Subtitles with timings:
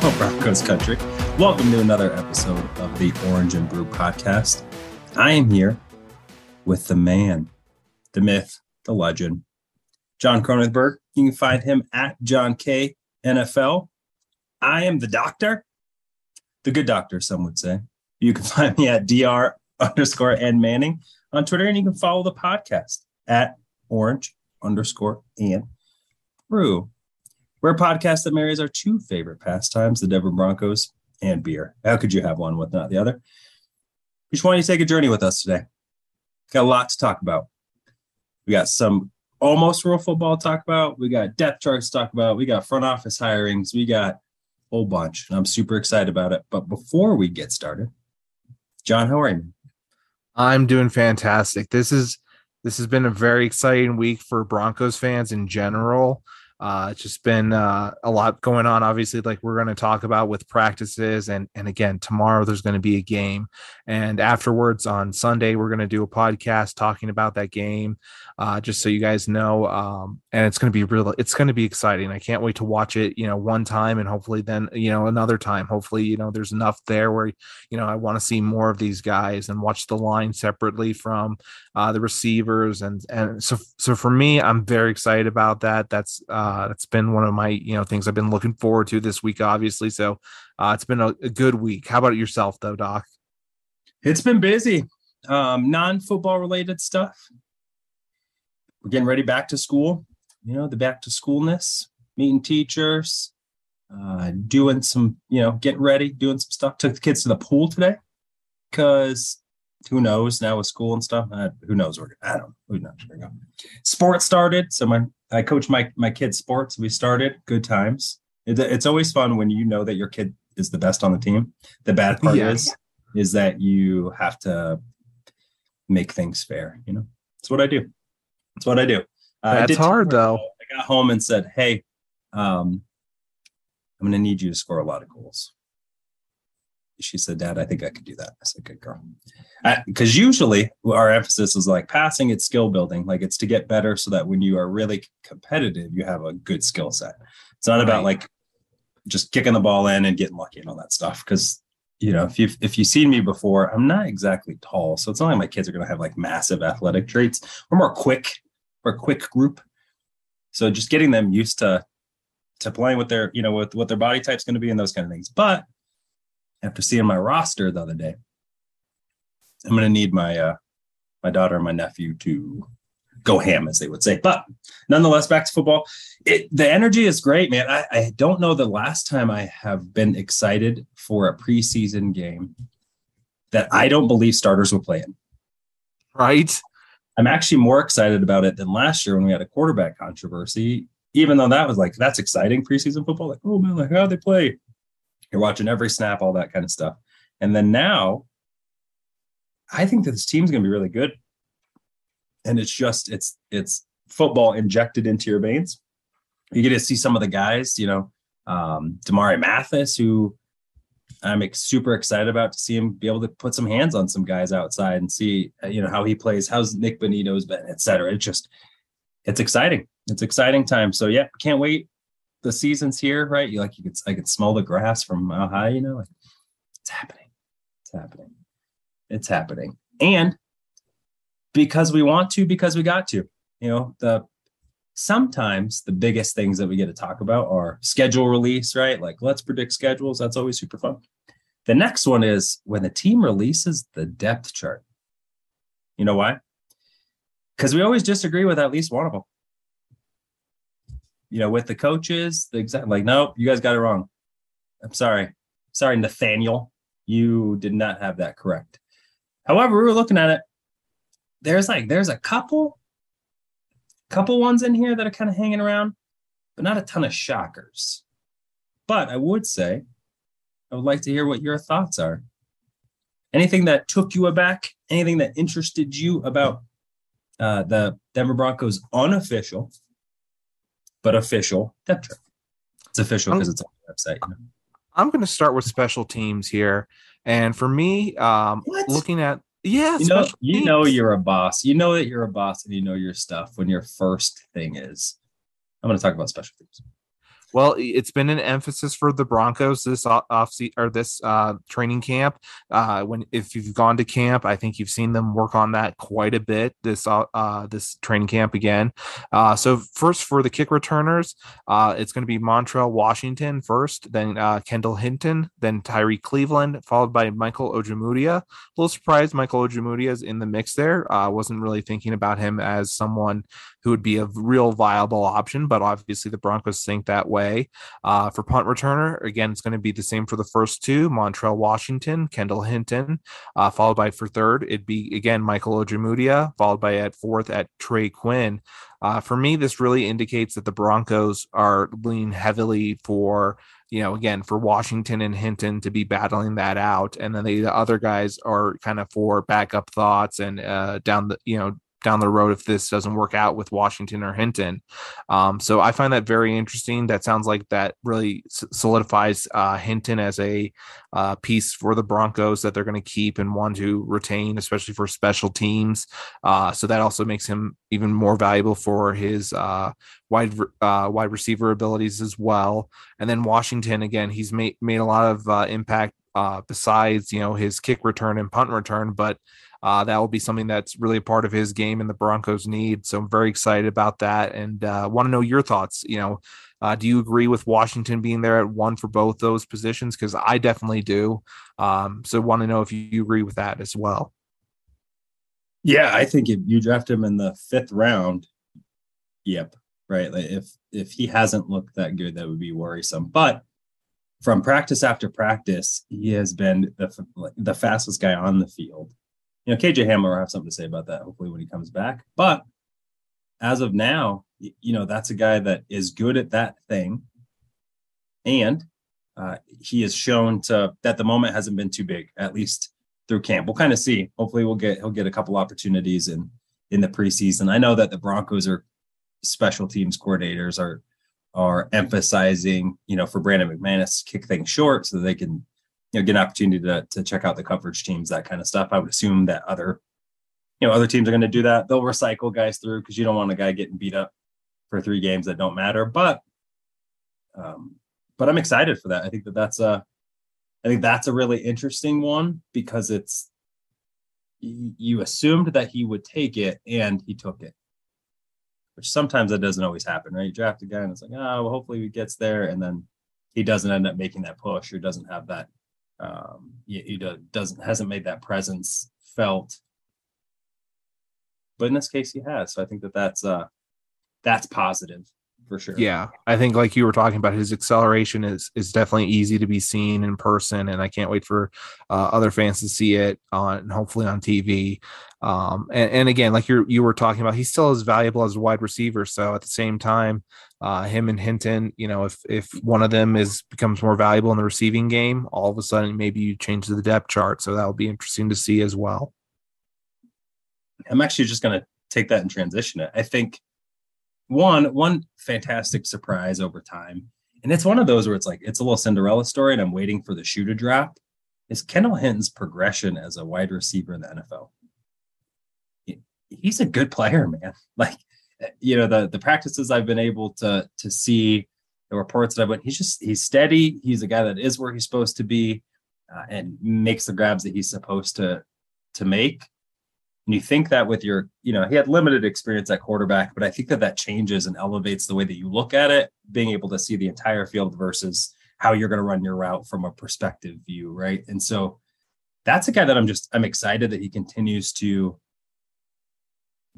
[0.00, 0.96] Hello, Broncos country.
[1.40, 4.62] Welcome to another episode of the Orange and Brew podcast.
[5.16, 5.76] I am here
[6.64, 7.48] with the man,
[8.12, 9.42] the myth, the legend,
[10.20, 10.98] John Cronenberg.
[11.14, 12.94] You can find him at John K
[13.26, 13.88] NFL.
[14.62, 15.64] I am the doctor,
[16.62, 17.80] the good doctor, some would say.
[18.20, 22.22] You can find me at dr underscore and Manning on Twitter, and you can follow
[22.22, 23.56] the podcast at
[23.88, 25.64] orange underscore and
[26.48, 26.88] brew.
[27.60, 31.74] We're a podcast that marries our two favorite pastimes, the Denver Broncos and beer.
[31.84, 33.20] How could you have one with not the other?
[34.30, 35.62] We just want you to take a journey with us today.
[36.52, 37.46] Got a lot to talk about.
[38.46, 40.98] We got some almost real football to talk about.
[40.98, 42.36] We got depth charts to talk about.
[42.36, 43.74] We got front office hirings.
[43.74, 44.20] We got a
[44.70, 45.26] whole bunch.
[45.28, 46.44] And I'm super excited about it.
[46.50, 47.90] But before we get started,
[48.84, 49.52] John, how are you?
[50.36, 51.70] I'm doing fantastic.
[51.70, 52.18] This is
[52.62, 56.22] this has been a very exciting week for Broncos fans in general.
[56.60, 58.82] Uh, it's just been uh, a lot going on.
[58.82, 62.74] Obviously, like we're going to talk about with practices, and and again tomorrow there's going
[62.74, 63.46] to be a game,
[63.86, 67.96] and afterwards on Sunday we're going to do a podcast talking about that game,
[68.38, 69.66] uh, just so you guys know.
[69.66, 71.14] Um, and it's going to be real.
[71.16, 72.10] It's going to be exciting.
[72.10, 73.16] I can't wait to watch it.
[73.16, 75.66] You know, one time and hopefully then you know another time.
[75.66, 77.32] Hopefully, you know there's enough there where
[77.70, 80.92] you know I want to see more of these guys and watch the line separately
[80.92, 81.36] from
[81.78, 85.88] uh, the receivers, and and so so for me, I'm very excited about that.
[85.88, 88.98] That's uh, that's been one of my you know things I've been looking forward to
[88.98, 89.88] this week, obviously.
[89.90, 90.18] So
[90.58, 91.86] uh, it's been a, a, good week.
[91.86, 93.04] How about yourself, though, Doc?
[94.02, 94.86] It's been busy.
[95.28, 97.16] Um, non-football related stuff.
[98.82, 100.04] We're getting ready back to school.
[100.44, 101.86] You know, the back to schoolness,
[102.16, 103.32] meeting teachers,
[103.96, 106.78] uh, doing some, you know, getting ready, doing some stuff.
[106.78, 107.98] Took the kids to the pool today
[108.72, 109.40] because
[109.90, 111.28] who knows now with school and stuff.
[111.32, 111.98] Uh, who knows?
[111.98, 112.54] Where I don't.
[112.68, 112.96] Who knows?
[113.06, 113.30] Where go.
[113.84, 116.78] Sports started, so my I coach my my kids sports.
[116.78, 118.20] We started good times.
[118.46, 121.18] It, it's always fun when you know that your kid is the best on the
[121.18, 121.52] team.
[121.84, 122.50] The bad part yeah.
[122.50, 122.74] is
[123.14, 124.80] is that you have to
[125.88, 126.80] make things fair.
[126.86, 127.06] You know,
[127.38, 127.88] it's what I do.
[128.56, 129.02] It's what I do.
[129.42, 130.36] Uh, That's I hard though.
[130.36, 131.84] I got home and said, "Hey,
[132.32, 132.82] um,
[134.00, 135.52] I'm going to need you to score a lot of goals."
[137.00, 138.30] She said, Dad, I think I could do that.
[138.30, 139.00] I said, Good girl.
[139.86, 143.96] Because usually our emphasis is like passing, it's skill building, like it's to get better
[143.96, 147.14] so that when you are really competitive, you have a good skill set.
[147.56, 147.84] It's not right.
[147.84, 148.28] about like
[149.06, 151.24] just kicking the ball in and getting lucky and all that stuff.
[151.24, 151.62] Because
[152.00, 155.20] you know, if you've if you've seen me before, I'm not exactly tall, so it's
[155.20, 157.40] not like my kids are going to have like massive athletic traits.
[157.70, 158.30] We're more quick.
[158.84, 159.60] We're a quick group,
[160.52, 161.84] so just getting them used to
[162.60, 164.78] to playing with their you know with what their body type's going to be and
[164.78, 165.28] those kind of things.
[165.28, 165.64] But
[166.62, 168.14] after seeing my roster the other day,
[169.64, 170.56] I'm going to need my uh,
[171.22, 172.66] my daughter and my nephew to
[173.22, 174.18] go ham, as they would say.
[174.22, 174.44] But
[174.88, 175.86] nonetheless, back to football.
[176.24, 177.68] It, the energy is great, man.
[177.68, 182.54] I, I don't know the last time I have been excited for a preseason game
[183.50, 185.14] that I don't believe starters will play in.
[186.14, 186.60] Right.
[187.16, 190.86] I'm actually more excited about it than last year when we had a quarterback controversy.
[191.14, 194.16] Even though that was like that's exciting preseason football, like oh man, like how they
[194.16, 194.56] play.
[195.30, 196.96] You're watching every snap, all that kind of stuff.
[197.40, 198.24] And then now,
[199.72, 201.12] I think that this team's going to be really good.
[202.44, 205.80] And it's just it's it's football injected into your veins.
[206.50, 208.10] You get to see some of the guys, you know,
[208.46, 210.34] um, Damarri Mathis, who
[211.22, 214.24] I'm super excited about to see him be able to put some hands on some
[214.24, 217.80] guys outside and see, uh, you know, how he plays, how's Nik Bonitto's been, et
[217.80, 218.12] cetera.
[218.14, 218.48] It's just,
[219.24, 219.86] it's exciting.
[220.06, 220.92] It's exciting time.
[220.92, 221.88] So yeah, can't wait
[222.42, 223.48] the season's here, right?
[223.48, 226.08] You like you could I could smell the grass from mile high, you know, like
[226.80, 227.30] it's happening.
[227.82, 228.30] It's happening.
[229.10, 229.76] It's happening.
[230.00, 230.36] And
[231.52, 233.28] because we want to, because we got to,
[233.60, 234.24] you know, the
[234.94, 239.00] sometimes the biggest things that we get to talk about are schedule release, right?
[239.00, 240.18] Like let's predict schedules.
[240.18, 240.98] That's always super fun.
[241.66, 244.84] The next one is when the team releases the depth chart.
[245.96, 246.38] You know why?
[247.56, 249.22] Because we always disagree with at least one of them
[251.30, 254.08] you know, with the coaches, the exact like, nope, you guys got it wrong.
[254.82, 255.34] I'm sorry.
[255.72, 256.72] Sorry, Nathaniel,
[257.06, 258.80] you did not have that correct.
[259.44, 260.40] However, we were looking at it.
[261.40, 262.78] There's like there's a couple,
[264.10, 265.94] couple ones in here that are kind of hanging around,
[266.56, 268.02] but not a ton of shockers.
[268.86, 269.82] But I would say,
[270.70, 272.22] I would like to hear what your thoughts are.
[273.32, 274.70] Anything that took you aback?
[274.90, 276.62] Anything that interested you about
[277.38, 279.70] uh, the Denver Broncos unofficial,
[281.08, 282.20] but official depth chart?
[282.90, 284.18] It's official because it's on the website.
[284.22, 284.36] You know?
[284.94, 286.86] I'm going to start with special teams here,
[287.24, 291.64] and for me, um, looking at yeah, You know, you know you're a boss.
[291.64, 294.76] You know that you're a boss, and you know your stuff when your first thing
[294.76, 295.16] is.
[295.82, 296.82] I'm going to talk about special teams.
[297.54, 302.36] Well, it's been an emphasis for the Broncos this off or this uh, training camp.
[302.70, 305.96] Uh, when if you've gone to camp, I think you've seen them work on that
[305.96, 308.92] quite a bit this uh, uh, this training camp again.
[309.32, 311.34] Uh, so first for the kick returners,
[311.66, 317.12] uh, it's going to be Montrell Washington first, then Kendall Hinton, then Tyree Cleveland, followed
[317.12, 318.42] by Michael Ojemudia.
[318.42, 318.44] A
[318.76, 321.06] little surprised Michael Ojemudia is in the mix there.
[321.10, 323.44] Wasn't really thinking about him as someone
[323.82, 327.68] who would be a real viable option, but obviously the Broncos think that way.
[328.04, 331.08] Uh, for punt returner, again, it's going to be the same for the first two
[331.08, 333.20] Montrell Washington, Kendall Hinton,
[333.56, 337.68] uh, followed by for third, it'd be again Michael Ojemudia, followed by at fourth at
[337.78, 338.60] Trey Quinn.
[339.00, 343.58] Uh, for me, this really indicates that the Broncos are leaning heavily for
[343.90, 347.16] you know, again, for Washington and Hinton to be battling that out.
[347.16, 351.28] And then the, the other guys are kind of for backup thoughts and uh, down
[351.28, 354.82] the, you know, down the road if this doesn't work out with Washington or Hinton.
[355.28, 357.06] Um, so I find that very interesting.
[357.06, 360.72] That sounds like that really solidifies uh, Hinton as a
[361.12, 364.94] uh, piece for the Broncos that they're going to keep and want to retain, especially
[364.94, 366.06] for special teams.
[366.42, 369.92] Uh, so that also makes him even more valuable for his uh,
[370.30, 372.90] wide uh, wide receiver abilities as well.
[373.18, 376.14] And then Washington again, he's made made a lot of uh, impact
[376.68, 379.38] besides you know his kick return and punt return, but
[379.82, 382.66] uh, that will be something that's really a part of his game and the Broncos
[382.66, 383.06] need.
[383.06, 386.04] So I'm very excited about that and uh, want to know your thoughts.
[386.06, 386.40] You know,
[386.80, 390.16] uh, do you agree with Washington being there at one for both those positions?
[390.16, 391.42] Because I definitely do.
[391.78, 394.32] Um, so want to know if you agree with that as well.
[395.84, 398.46] Yeah, I think if you draft him in the fifth round,
[399.44, 399.76] yep,
[400.08, 400.32] right.
[400.32, 403.26] Like if if he hasn't looked that good, that would be worrisome.
[403.26, 403.62] But
[404.42, 409.12] from practice after practice, he has been the the fastest guy on the field.
[409.68, 411.90] You know, KJ Hamler will have something to say about that hopefully when he comes
[411.90, 412.24] back.
[412.36, 412.64] But
[413.60, 417.20] as of now, you know, that's a guy that is good at that thing,
[418.46, 418.82] and
[419.36, 422.94] uh, he has shown to that the moment hasn't been too big, at least
[423.28, 423.66] through camp.
[423.66, 424.30] We'll kind of see.
[424.38, 426.50] Hopefully, we'll get he'll get a couple opportunities in
[426.90, 427.70] in the preseason.
[427.70, 428.86] I know that the Broncos are
[429.44, 431.02] special teams coordinators are
[431.52, 435.66] are emphasizing, you know, for Brandon McManus, kick things short so they can,
[436.12, 438.66] you know, get an opportunity to to check out the coverage teams, that kind of
[438.66, 438.88] stuff.
[438.92, 440.00] I would assume that other,
[440.80, 441.88] you know, other teams are going to do that.
[441.88, 444.32] They'll recycle guys through because you don't want a guy getting beat up
[444.90, 446.04] for three games that don't matter.
[446.04, 446.40] But,
[447.54, 447.96] um,
[448.38, 449.24] but I'm excited for that.
[449.24, 450.04] I think that that's a,
[450.84, 453.50] I think that's a really interesting one because it's
[454.60, 457.74] you assumed that he would take it and he took it
[458.98, 460.46] which sometimes that doesn't always happen, right?
[460.46, 463.04] You draft a guy and it's like, oh, well, hopefully he gets there, and then
[463.54, 465.68] he doesn't end up making that push or doesn't have that,
[466.20, 469.78] um, he, he doesn't hasn't made that presence felt.
[471.78, 472.72] But in this case, he has.
[472.72, 473.66] So I think that that's uh,
[474.42, 475.30] that's positive
[475.68, 475.94] for sure.
[475.98, 479.66] Yeah, I think like you were talking about, his acceleration is is definitely easy to
[479.66, 481.70] be seen in person, and I can't wait for
[482.08, 485.00] uh, other fans to see it on hopefully on TV.
[485.40, 488.56] Um, and, and again, like you you were talking about, he's still as valuable as
[488.56, 489.24] a wide receiver.
[489.24, 490.42] So at the same time,
[490.80, 494.50] uh, him and Hinton, you know, if if one of them is becomes more valuable
[494.52, 497.62] in the receiving game, all of a sudden maybe you change the depth chart.
[497.62, 499.32] So that will be interesting to see as well.
[501.10, 503.10] I'm actually just going to take that and transition it.
[503.14, 503.60] I think
[504.48, 507.28] one one fantastic surprise over time,
[507.62, 509.92] and it's one of those where it's like it's a little Cinderella story, and I'm
[509.92, 511.18] waiting for the shoe to drop.
[511.68, 514.70] Is Kendall Hinton's progression as a wide receiver in the NFL?
[516.48, 517.72] He's a good player, man.
[517.96, 518.18] Like
[518.80, 521.68] you know the the practices I've been able to to see,
[522.10, 522.80] the reports that I've been.
[522.82, 524.00] He's just he's steady.
[524.02, 525.82] He's a guy that is where he's supposed to be,
[526.34, 528.62] uh, and makes the grabs that he's supposed to
[529.14, 529.62] to make.
[530.48, 533.62] And you think that with your, you know, he had limited experience at quarterback, but
[533.62, 536.70] I think that that changes and elevates the way that you look at it, being
[536.70, 540.06] able to see the entire field versus how you're going to run your route from
[540.06, 541.44] a perspective view, right?
[541.48, 541.98] And so
[542.64, 545.38] that's a guy that I'm just I'm excited that he continues to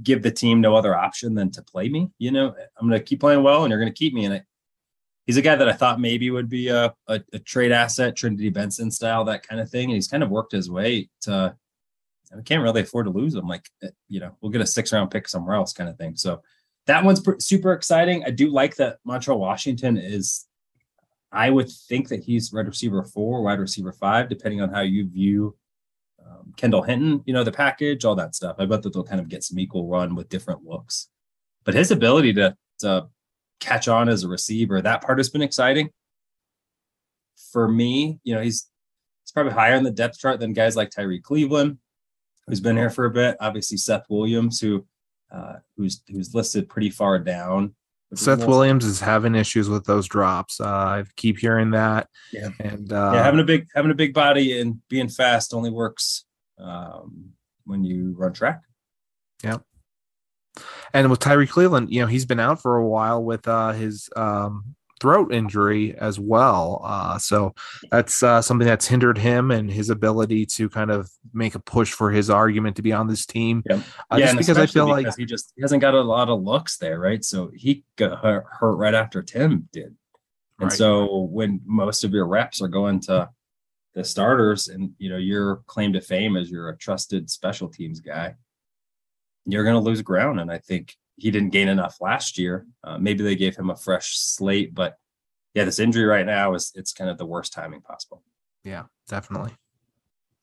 [0.01, 2.13] give the team no other option than to play me.
[2.19, 4.31] You know, I'm going to keep playing well, and you're going to keep me in
[4.33, 4.45] it.
[5.27, 8.51] he's a guy that I thought maybe would be a, a, a trade asset, Trinity
[8.51, 9.85] Benson style, that kind of thing.
[9.91, 11.57] And he's kind of worked his way to,
[12.37, 13.47] we can't really afford to lose them.
[13.47, 16.17] Like, eh, you know, we'll get a six round pick somewhere else kind of thing.
[16.17, 16.43] So
[16.87, 18.25] that one's super exciting.
[18.25, 20.47] I do like that Montrell Washington is,
[21.33, 25.09] I would think that he's wide receiver four, wide receiver five, depending on how you
[25.09, 25.57] view
[26.25, 28.57] um, Kendall Hinton, you know, the package, all that stuff.
[28.59, 31.09] I bet that they'll kind of get some equal run with different looks.
[31.65, 33.09] But his ability to, to
[33.61, 35.91] catch on as a receiver, that part has been exciting.
[37.53, 38.69] For me, you know, he's
[39.23, 41.79] he's probably higher in the depth chart than guys like Tyree Cleveland,
[42.51, 43.37] who's been here for a bit.
[43.41, 44.87] Obviously, Seth Williams, who
[45.31, 47.75] uh, who's who's listed pretty far down.
[48.15, 50.61] Seth Williams is having issues with those drops.
[50.61, 52.09] Uh, I keep hearing that.
[52.33, 55.71] Yeah, and uh, yeah, having a big having a big body and being fast only
[55.71, 56.25] works
[56.59, 57.31] um,
[57.65, 58.63] when you run track.
[59.45, 59.59] Yeah.
[60.93, 64.11] And with Tyree Cleveland, you know, he's been out for a while with uh, his
[64.17, 66.83] um, throat injury as well.
[66.85, 67.55] Uh, so
[67.91, 71.93] that's uh, something that's hindered him and his ability to kind of make a push
[71.93, 73.63] for his argument to be on this team.
[73.69, 76.01] Yeah, uh, yeah just because I feel because like he just he hasn't got a
[76.01, 77.25] lot of looks there, right?
[77.25, 79.97] So he got hurt, hurt right after Tim did,
[80.59, 80.73] and Right.
[80.73, 83.31] so when most of your reps are going to
[83.95, 88.01] the starters, and you know your claim to fame is you're a trusted special teams
[88.01, 88.35] guy,
[89.47, 90.39] you're going to lose ground.
[90.39, 92.67] And I think he didn't gain enough last year.
[92.83, 94.97] Uh, maybe they gave him a fresh slate, but
[95.55, 98.23] yeah, this injury right now is it's kind of the worst timing possible.
[98.65, 99.53] yeah, definitely.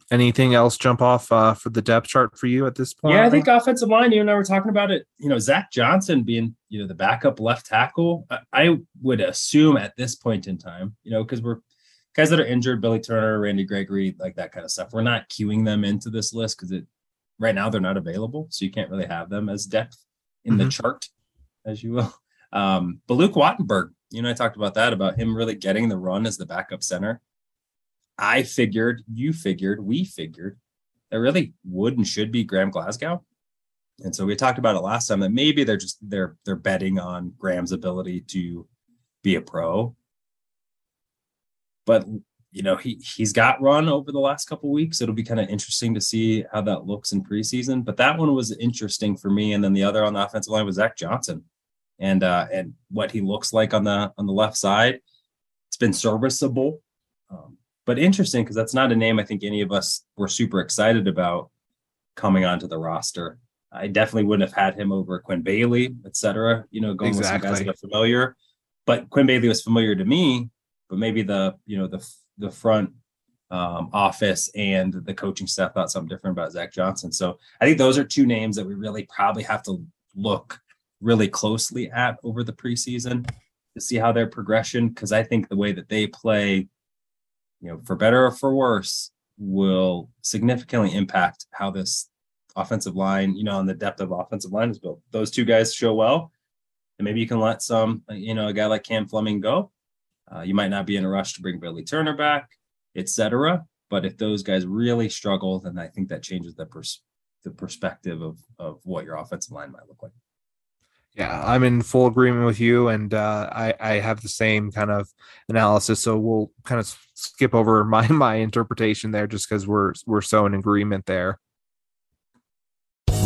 [0.10, 3.16] Anything else jump off uh, for the depth chart for you at this point?
[3.16, 4.14] Yeah, I think offensive line.
[4.14, 5.06] You and I were talking about it.
[5.18, 8.26] You know, Zach Johnson being you know the backup left tackle.
[8.30, 11.60] I, I would assume at this point in time, you know, because we're
[12.16, 14.94] guys that are injured, Billy Turner, Randy Gregory, like that kind of stuff.
[14.94, 16.86] We're not queuing them into this list because it
[17.38, 19.98] right now they're not available, so you can't really have them as depth
[20.48, 20.72] in the Mhm.
[20.72, 21.10] chart,
[21.66, 22.14] as you will.
[22.54, 25.98] Um, but Luke Wattenberg, you know, I talked about that about him really getting the
[25.98, 27.20] run as the backup center.
[28.18, 30.58] I figured, you figured, we figured
[31.12, 33.26] that really would and should be Graham Glasgow.
[34.00, 36.98] And so we talked about it last time that maybe they're just they're they're betting
[37.00, 38.66] on Graham's ability to
[39.24, 39.94] be a pro.
[41.86, 42.08] But
[42.58, 45.00] you know, he he's got run over the last couple weeks.
[45.00, 47.86] It'll be kind of interesting to see how that looks in preseason.
[47.86, 49.54] But that one was interesting for me.
[49.54, 51.44] And then the other on the offensive line was Zach Johnson
[52.00, 55.02] and uh and what he looks like on the on the left side.
[55.68, 56.82] It's been serviceable.
[57.30, 60.60] Um, but interesting because that's not a name I think any of us were super
[60.60, 61.52] excited about
[62.16, 63.38] coming onto the roster.
[63.72, 67.28] I definitely wouldn't have had him over Quinn Bailey, et cetera, you know, going with
[67.28, 68.36] some guys that are familiar.
[68.88, 70.50] But Quinn Bailey was familiar to me,
[70.90, 72.00] but maybe the, you know, the
[72.38, 72.92] the front
[73.50, 77.12] um, office and the coaching staff thought something different about Zach Johnson.
[77.12, 79.84] So I think those are two names that we really probably have to
[80.16, 80.60] look
[81.02, 83.30] really closely at over the preseason
[83.76, 86.68] to see how their progression, because I think the way that they play,
[87.62, 92.10] you know, for better or for worse, will significantly impact how this
[92.56, 95.00] offensive line, you know, and the depth of offensive line is built.
[95.12, 96.32] Those two guys show well,
[96.98, 99.72] and maybe you can let some, you know, a guy like Cam Fleming go.
[100.34, 102.50] Uh, you might not be in a rush to bring Billy Turner back,
[102.96, 103.66] etc.
[103.90, 107.04] But if those guys really struggle, then I think that changes the pers-
[107.44, 110.12] the perspective of of what your offensive line might look like.
[111.16, 114.92] Yeah, I'm in full agreement with you, and uh, I I have the same kind
[114.92, 115.10] of
[115.50, 116.00] analysis.
[116.00, 120.46] So we'll kind of skip over my my interpretation there, just because we're we're so
[120.46, 121.40] in agreement there.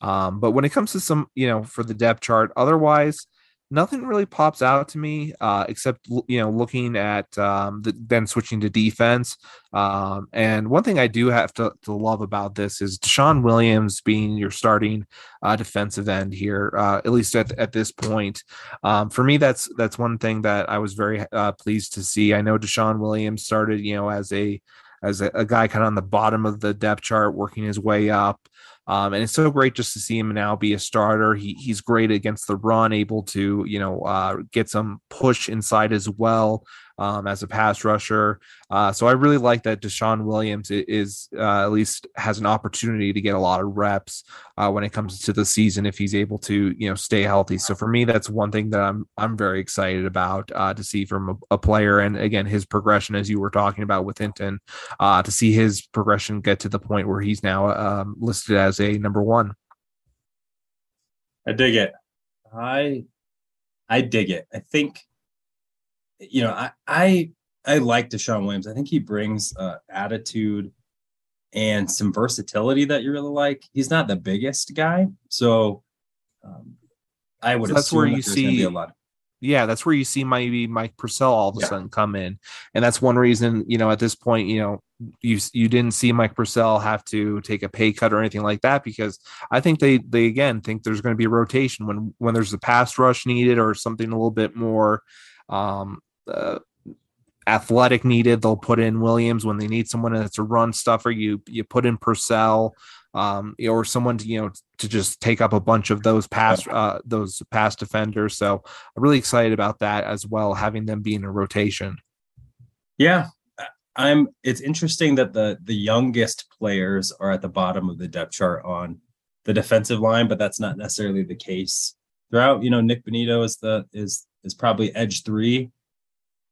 [0.00, 3.26] Um, but when it comes to some, you know, for the depth chart, otherwise,
[3.70, 8.26] nothing really pops out to me uh, except you know looking at um, the, then
[8.26, 9.36] switching to defense.
[9.72, 14.00] Um, and one thing I do have to, to love about this is DeShawn Williams
[14.00, 15.06] being your starting
[15.42, 18.44] uh, defensive end here, uh, at least at, at this point.
[18.82, 22.34] Um, for me, that's that's one thing that I was very uh, pleased to see.
[22.34, 24.60] I know DeShawn Williams started, you know, as a
[25.02, 27.78] as a, a guy kind of on the bottom of the depth chart, working his
[27.78, 28.40] way up.
[28.86, 31.34] Um, and it's so great just to see him now be a starter.
[31.34, 35.92] He he's great against the run, able to you know uh, get some push inside
[35.92, 36.64] as well.
[36.96, 38.38] Um, as a pass rusher.
[38.70, 43.12] Uh, so I really like that DeShawn Williams is uh, at least has an opportunity
[43.12, 44.22] to get a lot of reps
[44.56, 47.58] uh, when it comes to the season if he's able to you know stay healthy.
[47.58, 51.04] So for me, that's one thing that I'm I'm very excited about uh, to see
[51.04, 54.60] from a, a, player, and again his progression as you were talking about with Hinton,
[55.00, 58.80] uh, to see his progression get to the point where he's now um, listed as
[58.80, 59.54] a number one.
[61.46, 61.92] I dig it.
[62.56, 63.04] I
[63.88, 64.46] I dig it.
[64.52, 65.00] I think
[66.30, 67.30] you know, I I
[67.66, 68.66] I like DeShawn Williams.
[68.66, 70.72] I think he brings uh, attitude
[71.54, 73.64] and some versatility that you really like.
[73.72, 75.82] He's not the biggest guy, so
[76.44, 76.74] um,
[77.42, 77.68] I would.
[77.68, 78.92] So that's where you see a lot.
[79.40, 81.66] Yeah, that's where you see maybe Mike Purcell all of a yeah.
[81.66, 82.38] sudden come in,
[82.74, 83.64] and that's one reason.
[83.68, 84.80] You know, at this point, you know,
[85.20, 88.62] you you didn't see Mike Purcell have to take a pay cut or anything like
[88.62, 89.18] that because
[89.50, 92.52] I think they they again think there's going to be a rotation when when there's
[92.52, 95.02] a pass rush needed or something a little bit more
[95.48, 96.58] um, uh,
[97.46, 98.42] athletic needed.
[98.42, 101.10] They'll put in Williams when they need someone that's a run stuffer.
[101.10, 102.74] You you put in Purcell,
[103.12, 106.66] um, or someone to you know to just take up a bunch of those pass
[106.66, 108.36] uh, those pass defenders.
[108.36, 108.62] So
[108.96, 111.96] I'm really excited about that as well, having them be in a rotation.
[112.98, 113.28] Yeah,
[113.96, 114.28] I'm.
[114.42, 118.64] It's interesting that the the youngest players are at the bottom of the depth chart
[118.64, 119.00] on
[119.44, 121.94] the defensive line, but that's not necessarily the case
[122.30, 122.62] throughout.
[122.62, 125.70] You know, Nik Bonitto is the is is probably edge three,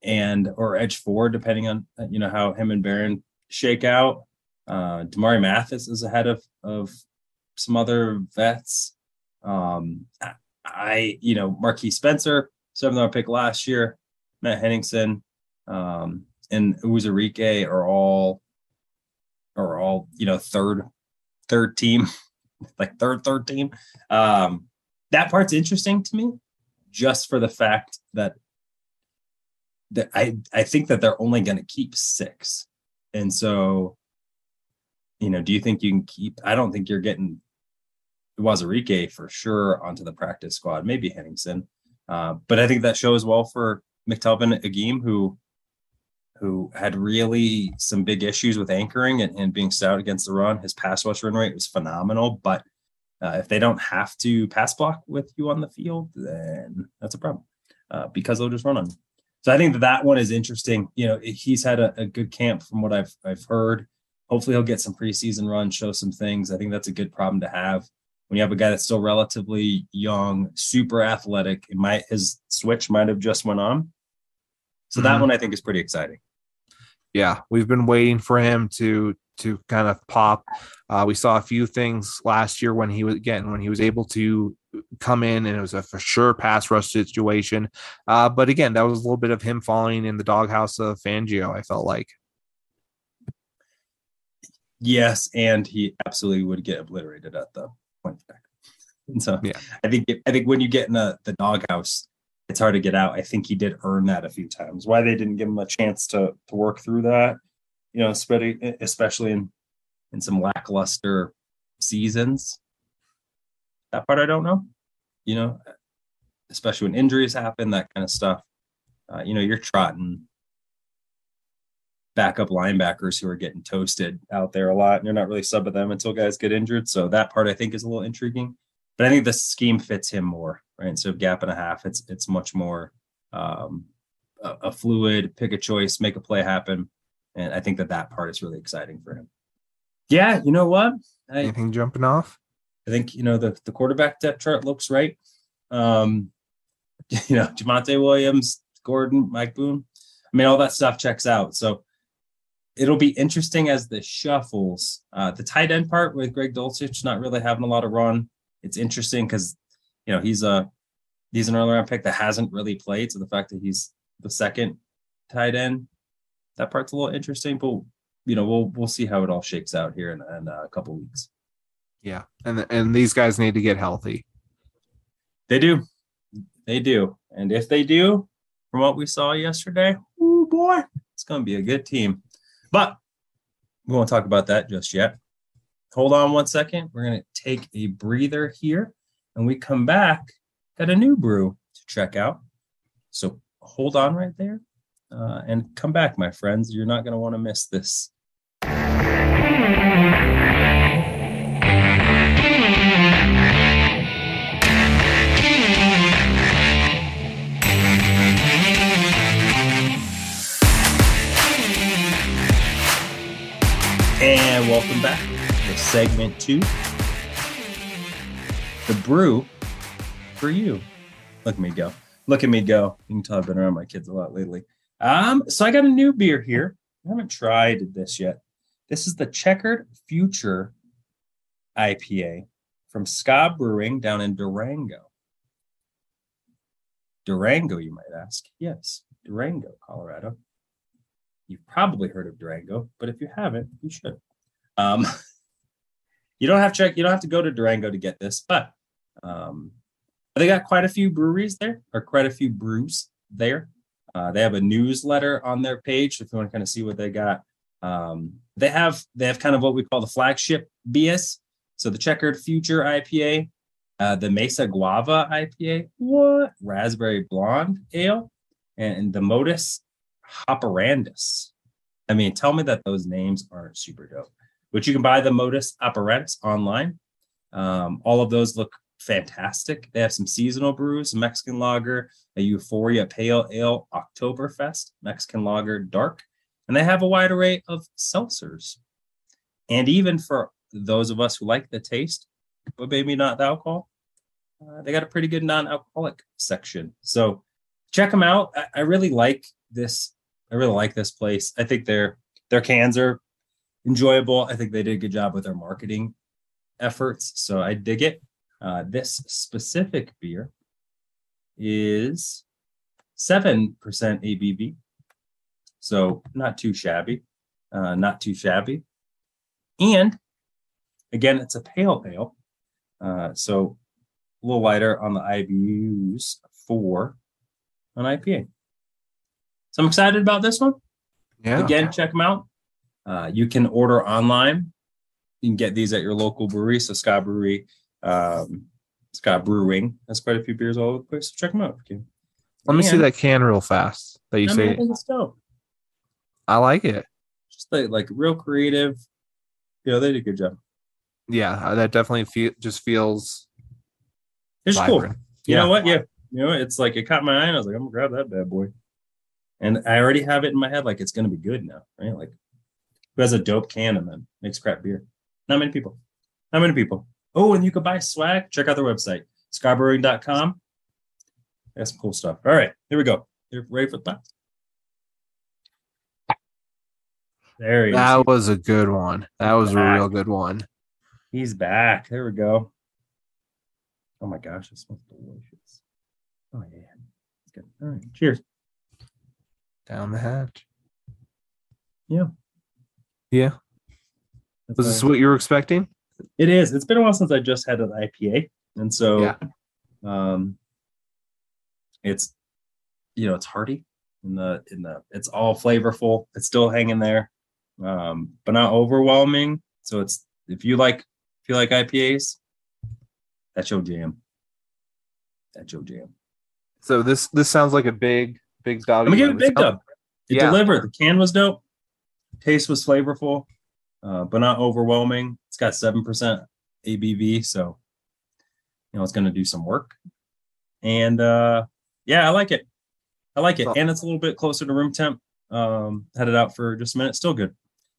[0.02, 4.24] and or edge four, depending on you know how him and Baron shake out.
[4.66, 6.90] Uh, Damarri Mathis is ahead of of
[7.56, 8.94] some other vets.
[9.42, 10.06] Um,
[10.64, 13.98] I you know Marquiss Spencer, seventh round pick last year,
[14.40, 15.22] Matt Henningsen,
[15.66, 18.40] um, and Uwazurike are all
[19.56, 20.82] are all you know third
[21.48, 22.06] third team,
[22.78, 23.70] like third third team.
[24.10, 24.66] Um,
[25.10, 26.32] that part's interesting to me,
[26.90, 28.34] just for the fact that
[30.14, 32.66] I I think that they're only going to keep six,
[33.14, 33.96] and so
[35.20, 36.38] you know, do you think you can keep?
[36.44, 37.40] I don't think you're getting
[38.40, 40.84] Wazirike for sure onto the practice squad.
[40.84, 41.68] Maybe Henningsen,
[42.08, 45.38] uh, but I think that shows well for McTelvin Agim, who
[46.38, 50.58] who had really some big issues with anchoring and, and being stout against the run.
[50.58, 52.64] His pass rush run rate was phenomenal, but
[53.22, 57.14] uh, if they don't have to pass block with you on the field, then that's
[57.14, 57.44] a problem
[57.92, 58.86] uh, because they'll just run on.
[58.86, 58.96] You.
[59.42, 60.88] So I think that that one is interesting.
[60.94, 63.86] You know, he's had a, a, good camp from what I've I've heard.
[64.30, 66.52] Hopefully, he'll get some preseason run, show some things.
[66.52, 67.84] I think that's a good problem to have
[68.28, 71.66] when you have a guy that's still relatively young, super athletic.
[71.68, 73.92] It might his switch might have just went on.
[74.88, 75.08] So mm-hmm.
[75.08, 76.18] that one I think is pretty exciting.
[77.12, 80.44] Yeah, we've been waiting for him to to kind of pop.
[80.88, 83.80] Uh, we saw a few things last year when he was again when he was
[83.80, 84.56] able to
[85.00, 87.68] come in and it was a for sure pass rush situation.
[88.06, 90.98] Uh, but again, that was a little bit of him falling in the doghouse of
[91.00, 91.54] Fangio.
[91.54, 92.08] I felt like.
[94.80, 97.68] Yes, and he absolutely would get obliterated at the
[98.02, 98.40] point back.
[99.08, 102.08] And so, yeah, I think I think when you get in the the doghouse,
[102.48, 103.12] it's hard to get out.
[103.12, 104.86] I think he did earn that a few times.
[104.86, 107.36] Why they didn't give him a chance to to work through that,
[107.92, 109.50] you know, especially especially in
[110.12, 111.32] in some lackluster
[111.80, 112.58] seasons.
[113.92, 114.64] That part I don't know.
[115.24, 115.58] You know,
[116.50, 118.42] especially when injuries happen, that kind of stuff.
[119.08, 120.22] Uh, you know, you're trotting
[122.14, 125.66] backup linebackers who are getting toasted out there a lot, and you're not really sub
[125.66, 126.88] subbing them until guys get injured.
[126.88, 128.56] So that part I think is a little intriguing.
[128.98, 130.98] But I think the scheme fits him more right?
[130.98, 132.92] So gap and a half, it's it's much more
[133.32, 133.86] um,
[134.42, 136.88] a, a fluid, pick a choice, make a play happen,
[137.34, 139.28] and I think that that part is really exciting for him.
[140.08, 140.94] Yeah, you know what?
[141.30, 142.38] I, Anything jumping off?
[142.86, 145.16] I think you know the the quarterback depth chart looks right.
[145.70, 146.30] Um,
[147.08, 149.84] you know, Javonte Williams, Gordon, Mike Boone.
[150.32, 151.54] I mean, all that stuff checks out.
[151.54, 151.84] So
[152.76, 155.02] it'll be interesting as the shuffles.
[155.12, 158.30] Uh, the tight end part with Greg Dulcich not really having a lot of run.
[158.62, 159.56] It's interesting because
[160.06, 160.70] you know, he's a
[161.32, 163.12] he's an early round pick that hasn't really played.
[163.12, 164.78] So the fact that he's the second
[165.30, 165.86] tight end,
[166.56, 167.58] that part's a little interesting.
[167.58, 167.80] But
[168.26, 170.96] you know, we'll we'll see how it all shakes out here in, in a couple
[170.96, 171.28] weeks.
[172.02, 174.26] Yeah, and and these guys need to get healthy.
[175.48, 175.82] They do,
[176.66, 178.28] they do, and if they do,
[178.70, 180.80] from what we saw yesterday, oh boy,
[181.14, 182.22] it's going to be a good team.
[182.72, 182.96] But
[183.86, 185.18] we won't talk about that just yet.
[185.94, 186.90] Hold on one second.
[186.92, 188.92] We're going to take a breather here
[189.36, 190.22] and we come back,
[190.78, 192.40] got a new brew to check out.
[193.10, 194.62] So hold on right there
[195.10, 196.74] uh, and come back, my friends.
[196.74, 198.10] You're not going to want to miss this.
[214.24, 216.60] And welcome back to segment two.
[218.86, 219.44] The brew
[220.36, 220.80] for you.
[221.44, 221.92] Look at me go.
[222.28, 222.96] Look at me go.
[223.08, 224.62] You can tell I've been around my kids a lot lately.
[225.00, 226.76] Um, so I got a new beer here.
[227.04, 228.38] I haven't tried this yet.
[228.88, 230.72] This is the Checkered Future
[231.76, 232.46] IPA
[232.90, 235.10] from Ska Brewing down in Durango.
[237.26, 238.44] Durango, you might ask.
[238.60, 240.36] Yes, Durango, Colorado.
[241.48, 244.16] You've probably heard of Durango, but if you haven't, you should.
[244.76, 245.06] Um,
[246.38, 246.96] you don't have to check.
[246.96, 248.72] You don't have to go to Durango to get this, but
[249.22, 249.72] um,
[250.34, 253.68] they got quite a few breweries there, or quite a few brews there.
[254.14, 256.82] Uh, they have a newsletter on their page if you want to kind of see
[256.82, 257.42] what they got.
[257.82, 261.38] Um, they have they have kind of what we call the flagship BS.
[261.76, 263.50] So the Checkered Future IPA,
[263.98, 268.30] uh, the Mesa Guava IPA, what Raspberry Blonde Ale,
[268.76, 269.80] and, and the Modus
[270.48, 271.50] Operandus.
[272.08, 274.32] I mean, tell me that those names aren't super dope.
[274.72, 276.98] But you can buy the Modus Operandus online.
[277.52, 279.90] Um, all of those look fantastic.
[279.92, 286.22] They have some seasonal brews, Mexican lager, a Euphoria Pale Ale, Oktoberfest, Mexican lager, dark,
[286.68, 288.78] and they have a wide array of seltzers.
[289.68, 292.26] And even for those of us who like the taste,
[292.78, 293.88] but maybe not the alcohol,
[294.62, 296.94] uh, they got a pretty good non-alcoholic section.
[297.02, 297.42] So
[297.90, 298.52] check them out.
[298.56, 300.14] I, I really like this.
[300.50, 301.52] I really like this place.
[301.58, 302.18] I think their
[302.50, 303.20] their cans are
[303.86, 304.44] enjoyable.
[304.44, 306.14] I think they did a good job with their marketing
[306.80, 307.32] efforts.
[307.36, 308.22] So I dig it.
[308.60, 310.50] Uh, this specific beer
[311.56, 312.44] is
[313.16, 314.74] 7% ABV.
[315.80, 317.22] So not too shabby.
[317.72, 318.82] Uh, not too shabby.
[319.80, 320.18] And
[321.12, 322.36] again, it's a pale ale.
[323.00, 323.78] Uh, so
[324.42, 327.16] a little lighter on the IBUs for
[327.96, 328.48] an IPA.
[329.72, 330.74] So I'm excited about this one.
[331.44, 331.64] Yeah.
[331.64, 332.46] Again, check them out.
[333.04, 334.72] Uh, you can order online.
[335.40, 336.78] You can get these at your local brewery.
[336.78, 337.66] So Ska Brewery,
[338.02, 338.66] um,
[339.12, 341.30] Ska Brewing has quite a few beers all over the place.
[341.30, 341.78] So check them out.
[341.82, 342.06] if you can.
[342.64, 344.62] Let me see that can real fast that you I say.
[344.64, 345.36] mean, I think it's dope.
[346.46, 347.04] I like it.
[347.50, 348.96] Just like, like real creative.
[349.84, 350.58] You know, they did a good job.
[351.28, 353.48] Yeah, uh, that definitely feel just feels
[354.64, 355.00] It's cool.
[355.00, 355.18] vibrant.
[355.46, 355.62] You Yeah.
[355.64, 355.86] know what?
[355.86, 356.02] Yeah.
[356.30, 358.12] You know, it's like it caught my eye and I was like, I'm gonna grab
[358.12, 358.68] that bad boy.
[359.62, 362.14] And I already have it in my head, like it's gonna be good now, right?
[362.14, 362.32] Like
[363.16, 365.04] who has a dope can and then makes crap beer?
[365.48, 365.98] Not many people.
[366.52, 367.06] Not many people.
[367.34, 368.50] Oh, and you could buy swag.
[368.50, 369.22] Check out their website,
[369.54, 370.60] skabrewing.com.
[371.76, 372.38] That's some cool stuff.
[372.44, 373.26] All right, here we go.
[373.50, 374.28] You're ready for the box?
[377.58, 377.96] There he is.
[377.96, 379.28] That was a good one.
[379.38, 380.66] That was a real good one.
[381.30, 382.08] He's back.
[382.08, 382.72] There we go.
[384.20, 385.82] Oh my gosh, it smells delicious.
[386.52, 386.80] Oh yeah.
[387.44, 387.64] It's good.
[387.80, 388.02] All right.
[388.14, 388.40] Cheers.
[389.88, 390.66] Down the hatch.
[392.08, 392.28] Yeah.
[393.30, 393.52] Yeah.
[394.68, 395.12] That's Was this all right.
[395.14, 395.88] what you were expecting?
[396.38, 396.72] It is.
[396.72, 398.48] It's been a while since I just had an IPA.
[398.76, 399.36] And so Yeah.
[400.04, 400.56] um
[402.04, 402.34] it's
[403.14, 403.84] you know, it's hearty
[404.24, 406.26] in the in the it's all flavorful.
[406.34, 407.30] It's still hanging there.
[407.82, 409.62] Um, but not overwhelming.
[409.82, 412.36] So it's if you like if you like IPAs,
[413.56, 414.18] that's your jam.
[415.54, 416.14] That's your jam.
[416.80, 419.06] So this this sounds like a big big dog.
[419.06, 419.80] I'm gonna give it a big dub.
[420.28, 420.46] It Yeah.
[420.50, 420.84] delivered.
[420.84, 421.62] The can was dope.
[422.40, 423.44] Taste was flavorful,
[424.02, 425.38] uh, but not overwhelming.
[425.48, 426.42] It's got seven percent
[426.86, 427.78] ABV, so
[428.92, 429.94] you know it's gonna do some work.
[430.82, 431.66] And uh,
[432.06, 432.66] yeah, I like it.
[433.36, 435.20] I like it, and it's a little bit closer to room temp.
[435.50, 437.54] Um, had it out for just a minute, still good.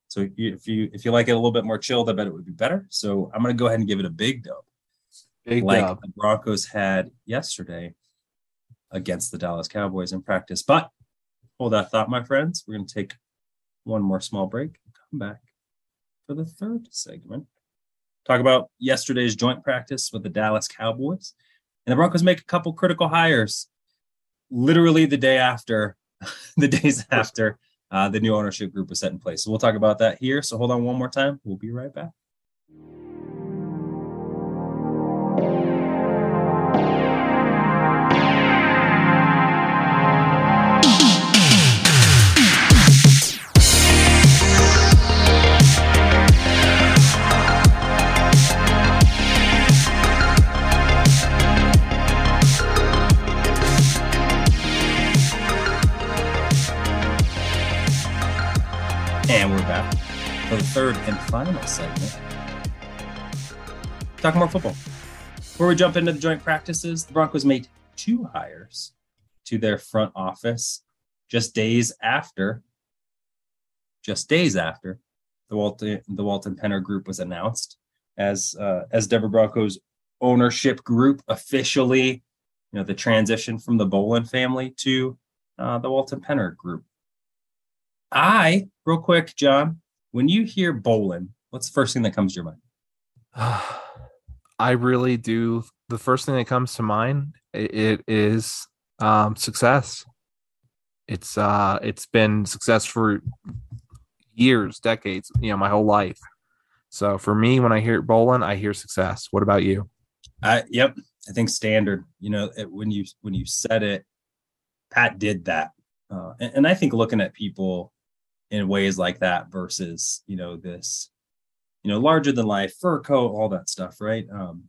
[0.08, 2.14] So if you, if you if you like it a little bit more chilled, I
[2.14, 2.86] bet it would be better.
[2.90, 4.64] So I'm gonna go ahead and give it a big dub
[5.46, 6.02] Big like dub.
[6.02, 7.94] the Broncos had yesterday
[8.94, 10.64] against the Dallas Cowboys in practice.
[10.64, 10.90] But
[11.60, 12.64] hold that thought, my friends.
[12.66, 13.16] We're going to take
[13.84, 15.42] one more small break and come back
[16.26, 17.48] for the third segment.
[18.26, 21.34] Talk about yesterday's joint practice with the Dallas Cowboys.
[21.86, 23.68] And the Broncos make a couple critical hires
[24.50, 25.98] literally the day after,
[26.58, 27.58] the days after
[27.92, 29.44] uh, the new ownership group was set in place.
[29.44, 30.42] So we'll talk about that here.
[30.42, 31.42] So hold on one more time.
[31.44, 32.12] We'll be right back.
[61.34, 62.16] Final segment.
[64.18, 64.76] Talk more football.
[65.38, 68.94] Before we jump into the joint practices, the Broncos made two hires
[69.46, 70.84] to their front office
[71.28, 72.62] just days after,
[74.04, 75.00] just days after
[75.50, 77.78] the Walton the Walton Penner Group was announced
[78.16, 79.80] as uh, as Denver Broncos
[80.22, 82.22] ownership group officially.
[82.72, 85.18] You know the transition from the Bowlen family to
[85.58, 86.84] uh, the Walton Penner Group.
[88.12, 89.82] I real quick, John,
[90.14, 92.62] when you hear Bowlen, what's the first thing that comes to your mind?
[94.60, 95.64] I really do.
[95.90, 98.66] The first thing that comes to mind it, is
[99.00, 100.06] um, success.
[101.08, 103.22] It's uh, it's been success for
[104.34, 106.20] years, decades, you know, my whole life.
[106.90, 109.28] So for me, when I hear Bowlen, I hear success.
[109.32, 109.90] What about you?
[110.44, 110.96] I yep,
[111.28, 112.06] I think standard.
[112.20, 114.06] You know, it, when you when you said it,
[114.92, 115.72] Pat did that,
[116.12, 117.93] uh, and, and I think looking at people
[118.54, 121.10] in ways like that versus you know this,
[121.82, 124.28] you know, larger than life fur coat, all that stuff, right?
[124.32, 124.66] Um,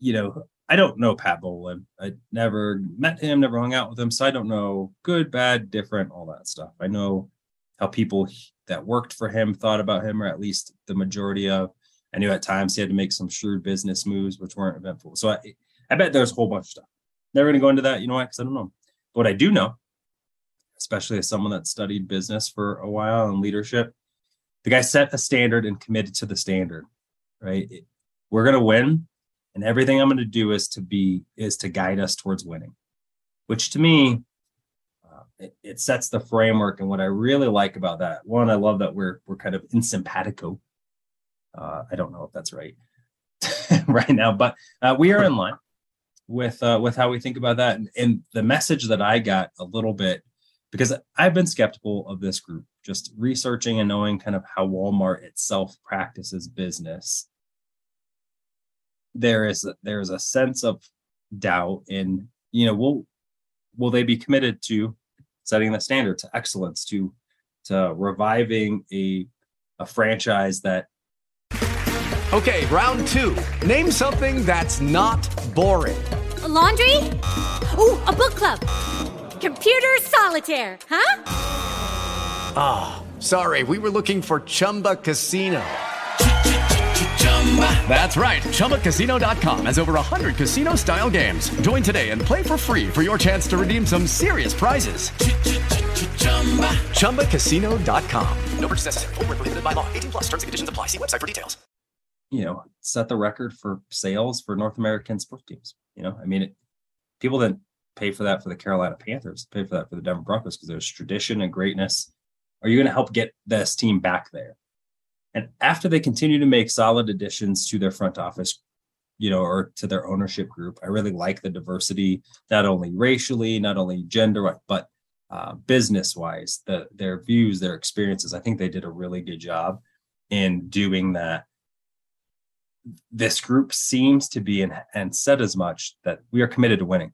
[0.00, 1.86] you know, I don't know Pat Bowlen.
[2.00, 5.70] I never met him, never hung out with him, so I don't know good, bad,
[5.70, 6.72] different, all that stuff.
[6.80, 7.30] I know
[7.78, 8.28] how people
[8.66, 11.70] that worked for him thought about him, or at least the majority of.
[12.12, 15.14] I knew at times he had to make some shrewd business moves, which weren't eventful.
[15.14, 15.38] So I,
[15.88, 16.88] I bet there's a whole bunch of stuff.
[17.32, 18.24] Never going to go into that, you know why?
[18.24, 18.72] Because I don't know.
[19.14, 19.76] But what I do know,
[20.80, 23.94] especially as someone that studied business for a while and leadership,
[24.64, 26.86] the guy set a standard and committed to the standard.
[27.40, 27.68] Right?
[28.30, 29.06] We're going to win,
[29.54, 32.74] and everything I'm going to do is to be is to guide us towards winning.
[33.46, 34.22] Which to me
[35.40, 36.80] it, it, sets the framework.
[36.80, 39.64] And what I really like about that, one, I love that we're we're kind of
[39.72, 40.60] in simpatico.
[41.56, 42.76] Uh, I don't know if that's right
[43.88, 45.54] right now, but uh, we are in line
[46.28, 47.76] with uh, with how we think about that.
[47.76, 50.22] And, and the message that I got a little bit
[50.70, 55.22] because I've been skeptical of this group, just researching and knowing kind of how Walmart
[55.22, 57.28] itself practices business.
[59.14, 60.82] There is a, there is a sense of
[61.38, 63.06] doubt in you know will
[63.76, 64.96] will they be committed to
[65.44, 67.12] setting the standard to excellence to
[67.64, 69.26] to reviving a
[69.80, 70.86] a franchise that
[72.32, 73.36] okay round two.
[73.66, 76.00] Name something that's not boring.
[76.42, 76.96] A laundry?
[77.78, 79.09] Ooh a book club
[79.40, 81.22] computer solitaire huh
[82.56, 85.64] ah oh, sorry we were looking for chumba casino
[87.88, 88.42] that's right.
[88.42, 91.50] ChumbaCasino.com has over 100 casino style games.
[91.62, 95.10] Join today and play for free for your chance to redeem some serious prizes.
[97.00, 98.38] ChumbaCasino.com.
[98.60, 99.14] No purchase necessary.
[99.14, 99.86] Full prohibited by law.
[99.92, 100.86] 18 plus terms and conditions apply.
[100.86, 101.56] See website for details.
[102.30, 105.74] You know, set the record for sales for North American sports teams.
[105.96, 106.54] You know, I mean, it,
[107.18, 107.58] people didn't
[107.96, 110.68] pay for that for the Carolina Panthers, pay for that for the Denver Broncos because
[110.68, 112.12] there's tradition and greatness.
[112.62, 114.56] Are you going to help get this team back there?
[115.34, 118.60] And after they continue to make solid additions to their front office,
[119.18, 123.58] you know, or to their ownership group, I really like the diversity, not only racially,
[123.60, 124.88] not only gender, but
[125.30, 128.34] uh, business wise, the, their views, their experiences.
[128.34, 129.80] I think they did a really good job
[130.30, 131.44] in doing that.
[133.12, 136.84] This group seems to be and, and said as much that we are committed to
[136.84, 137.12] winning.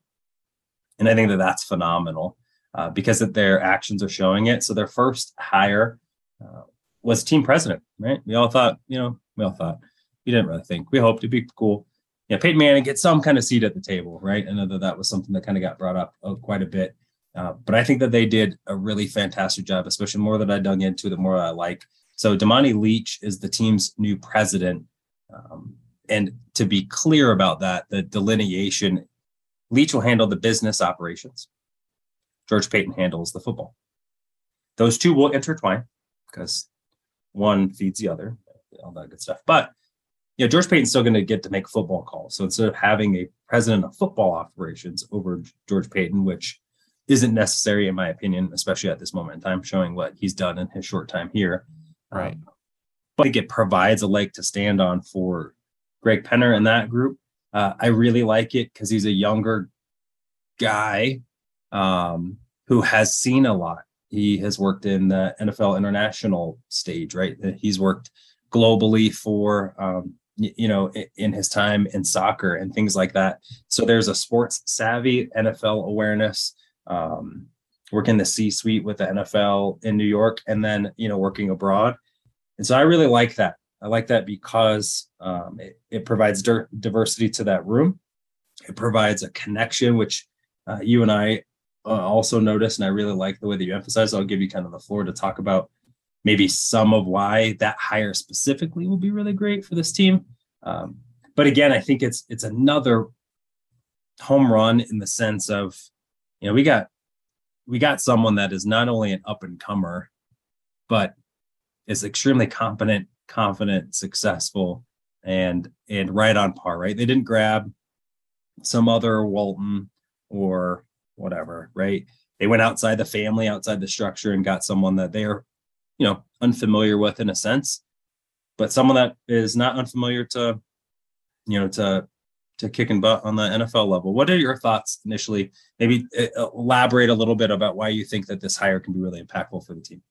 [0.98, 2.37] And I think that that's phenomenal
[2.74, 4.62] uh, because that their actions are showing it.
[4.62, 5.98] So their first hire
[6.42, 6.62] uh,
[7.02, 8.20] was team president, right?
[8.26, 9.80] We all thought, you know, we all thought,
[10.24, 11.87] we didn't really think, we hoped it'd be cool.
[12.28, 14.44] Yeah, Peyton Manning get some kind of seat at the table, right?
[14.48, 16.66] I know that that was something that kind of got brought up uh, quite a
[16.66, 16.96] bit.
[17.37, 20.59] Uh, but I think that they did a really fantastic job, especially more that I
[20.59, 21.85] dug into, the more I like.
[22.16, 24.85] So Damani Leach is the team's new president.
[25.32, 25.76] Um,
[26.09, 29.06] and to be clear about that, the delineation,
[29.70, 31.48] Leach will handle the business operations.
[32.48, 33.74] George Paton handles the football.
[34.76, 35.85] Those two will intertwine
[36.31, 36.68] because
[37.33, 38.37] one feeds the other,
[38.83, 39.40] all that good stuff.
[39.46, 39.70] But
[40.37, 42.37] yeah, George Paton's still going to get to make football calls.
[42.37, 46.61] So instead of having a president of football operations over George Paton, which
[47.09, 50.59] isn't necessary in my opinion, especially at this moment in time, showing what he's done
[50.59, 51.64] in his short time here.
[52.11, 52.35] Right.
[52.35, 52.44] Um,
[53.16, 55.55] but I think it provides a leg to stand on for
[56.02, 57.18] Greg Penner and that group.
[57.56, 59.70] Uh, I really like it because he's a younger
[60.58, 61.20] guy
[61.72, 67.36] um, who has seen a lot he has worked in the NFL international stage, right?
[67.58, 68.10] He's worked
[68.50, 73.40] globally for, um, you know, in his time in soccer and things like that.
[73.68, 76.54] So there's a sports savvy NFL awareness,
[76.86, 77.46] um,
[77.90, 81.50] working the C suite with the NFL in New York and then, you know, working
[81.50, 81.96] abroad.
[82.58, 83.56] And so I really like that.
[83.82, 88.00] I like that because um, it, it, provides dir- diversity to that room.
[88.68, 90.26] It provides a connection, which
[90.66, 91.42] uh, you and I
[91.84, 94.14] uh, also noticed, and I really like the way that you emphasize.
[94.14, 95.70] I'll give you kind of the floor to talk about
[96.24, 100.24] maybe some of why that hire specifically will be really great for this team.
[100.62, 100.96] Um,
[101.36, 103.06] but again, I think it's it's another
[104.20, 105.78] home run in the sense of,
[106.40, 106.88] you know, we got
[107.66, 110.10] we got someone that is not only an up and comer,
[110.88, 111.14] but
[111.86, 114.84] is extremely competent, confident, successful,
[115.22, 116.78] and and right on par.
[116.78, 116.96] Right?
[116.96, 117.72] They didn't grab
[118.62, 119.90] some other Walton
[120.30, 120.84] or
[121.16, 121.70] whatever.
[121.74, 122.06] Right?
[122.38, 125.44] They went outside the family, outside the structure, and got someone that they are,
[125.98, 127.82] you know, unfamiliar with in a sense,
[128.58, 130.60] but someone that is not unfamiliar to,
[131.46, 132.06] you know, to
[132.58, 134.14] to kicking butt on the NFL level.
[134.14, 135.52] What are your thoughts initially?
[135.78, 139.00] Maybe uh, elaborate a little bit about why you think that this hire can be
[139.00, 140.02] really impactful for the team.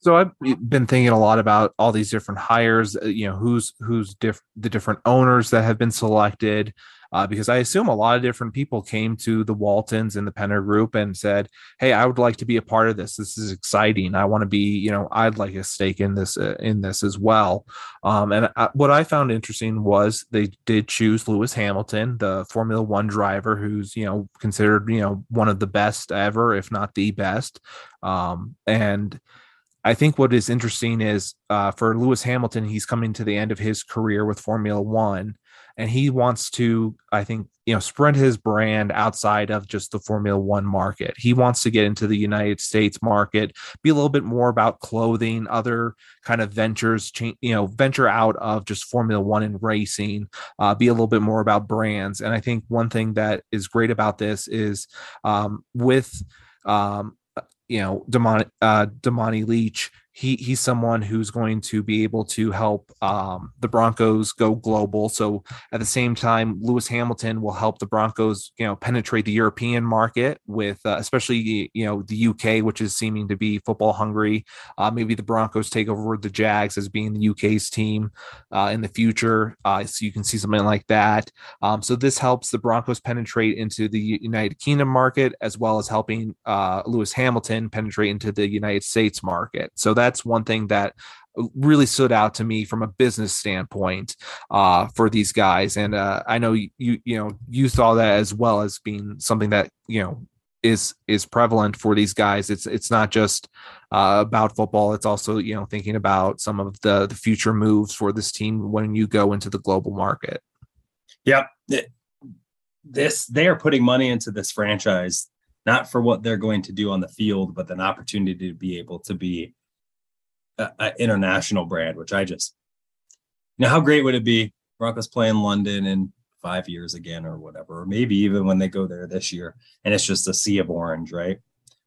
[0.00, 2.96] So I've been thinking a lot about all these different hires.
[2.96, 6.72] Uh, you know, who's who's diff- the different owners that have been selected,
[7.12, 10.30] uh, because I assume a lot of different people came to the Waltons and the
[10.30, 11.48] Penner Group and said,
[11.80, 13.16] "Hey, I would like to be a part of this.
[13.16, 14.14] This is exciting.
[14.14, 17.02] I want to be, you know, I'd like a stake in this uh, in this
[17.02, 17.66] as well."
[18.04, 22.82] Um, and I, what I found interesting was they did choose Lewis Hamilton, the Formula
[22.82, 26.94] One driver, who's you know considered you know one of the best ever, if not
[26.94, 27.60] the best,
[28.02, 29.18] um, and.
[29.84, 33.52] I think what is interesting is uh, for Lewis Hamilton, he's coming to the end
[33.52, 35.36] of his career with Formula One
[35.78, 39.98] and he wants to i think you know spread his brand outside of just the
[40.00, 41.14] formula one market.
[41.16, 44.80] He wants to get into the united states market be a little bit more about
[44.80, 50.28] clothing other kind of ventures you know venture out of just formula one and racing
[50.58, 52.20] uh, be a little bit more about brands.
[52.20, 54.88] And i think one thing that is great about this is
[55.24, 56.22] um, with
[56.64, 57.16] um,
[57.68, 62.50] you know Damani, uh, Damani Leach he he's someone who's going to be able to
[62.50, 65.08] help um, the Broncos go global.
[65.08, 69.32] So at the same time, Lewis Hamilton will help the Broncos, you know, penetrate the
[69.32, 73.92] European market with, uh, especially you know the UK, which is seeming to be football
[73.92, 74.44] hungry.
[74.76, 78.10] Uh, maybe the Broncos take over the Jags as being the UK's team
[78.50, 79.56] uh, in the future.
[79.64, 81.30] Uh, so you can see something like that.
[81.62, 85.86] Um, so this helps the Broncos penetrate into the United Kingdom market as well as
[85.86, 89.70] helping uh, Lewis Hamilton penetrate into the United States market.
[89.76, 90.94] So that that's one thing that
[91.54, 94.16] really stood out to me from a business standpoint
[94.50, 95.76] uh, for these guys.
[95.76, 99.50] And uh, I know you you know you saw that as well as being something
[99.50, 100.26] that you know
[100.62, 102.48] is is prevalent for these guys.
[102.48, 103.48] It's it's not just
[103.92, 104.94] uh, about football.
[104.94, 108.72] It's also you know thinking about some of the the future moves for this team
[108.72, 110.40] when you go into the global market.
[111.24, 111.50] Yep.
[112.82, 115.28] This they are putting money into this franchise
[115.66, 118.78] not for what they're going to do on the field, but an opportunity to be
[118.78, 119.54] able to be
[120.58, 122.54] an international brand, which I just,
[123.56, 124.52] you know, how great would it be?
[124.78, 128.68] Broncos play in London in five years again, or whatever, or maybe even when they
[128.68, 131.38] go there this year, and it's just a sea of orange, right?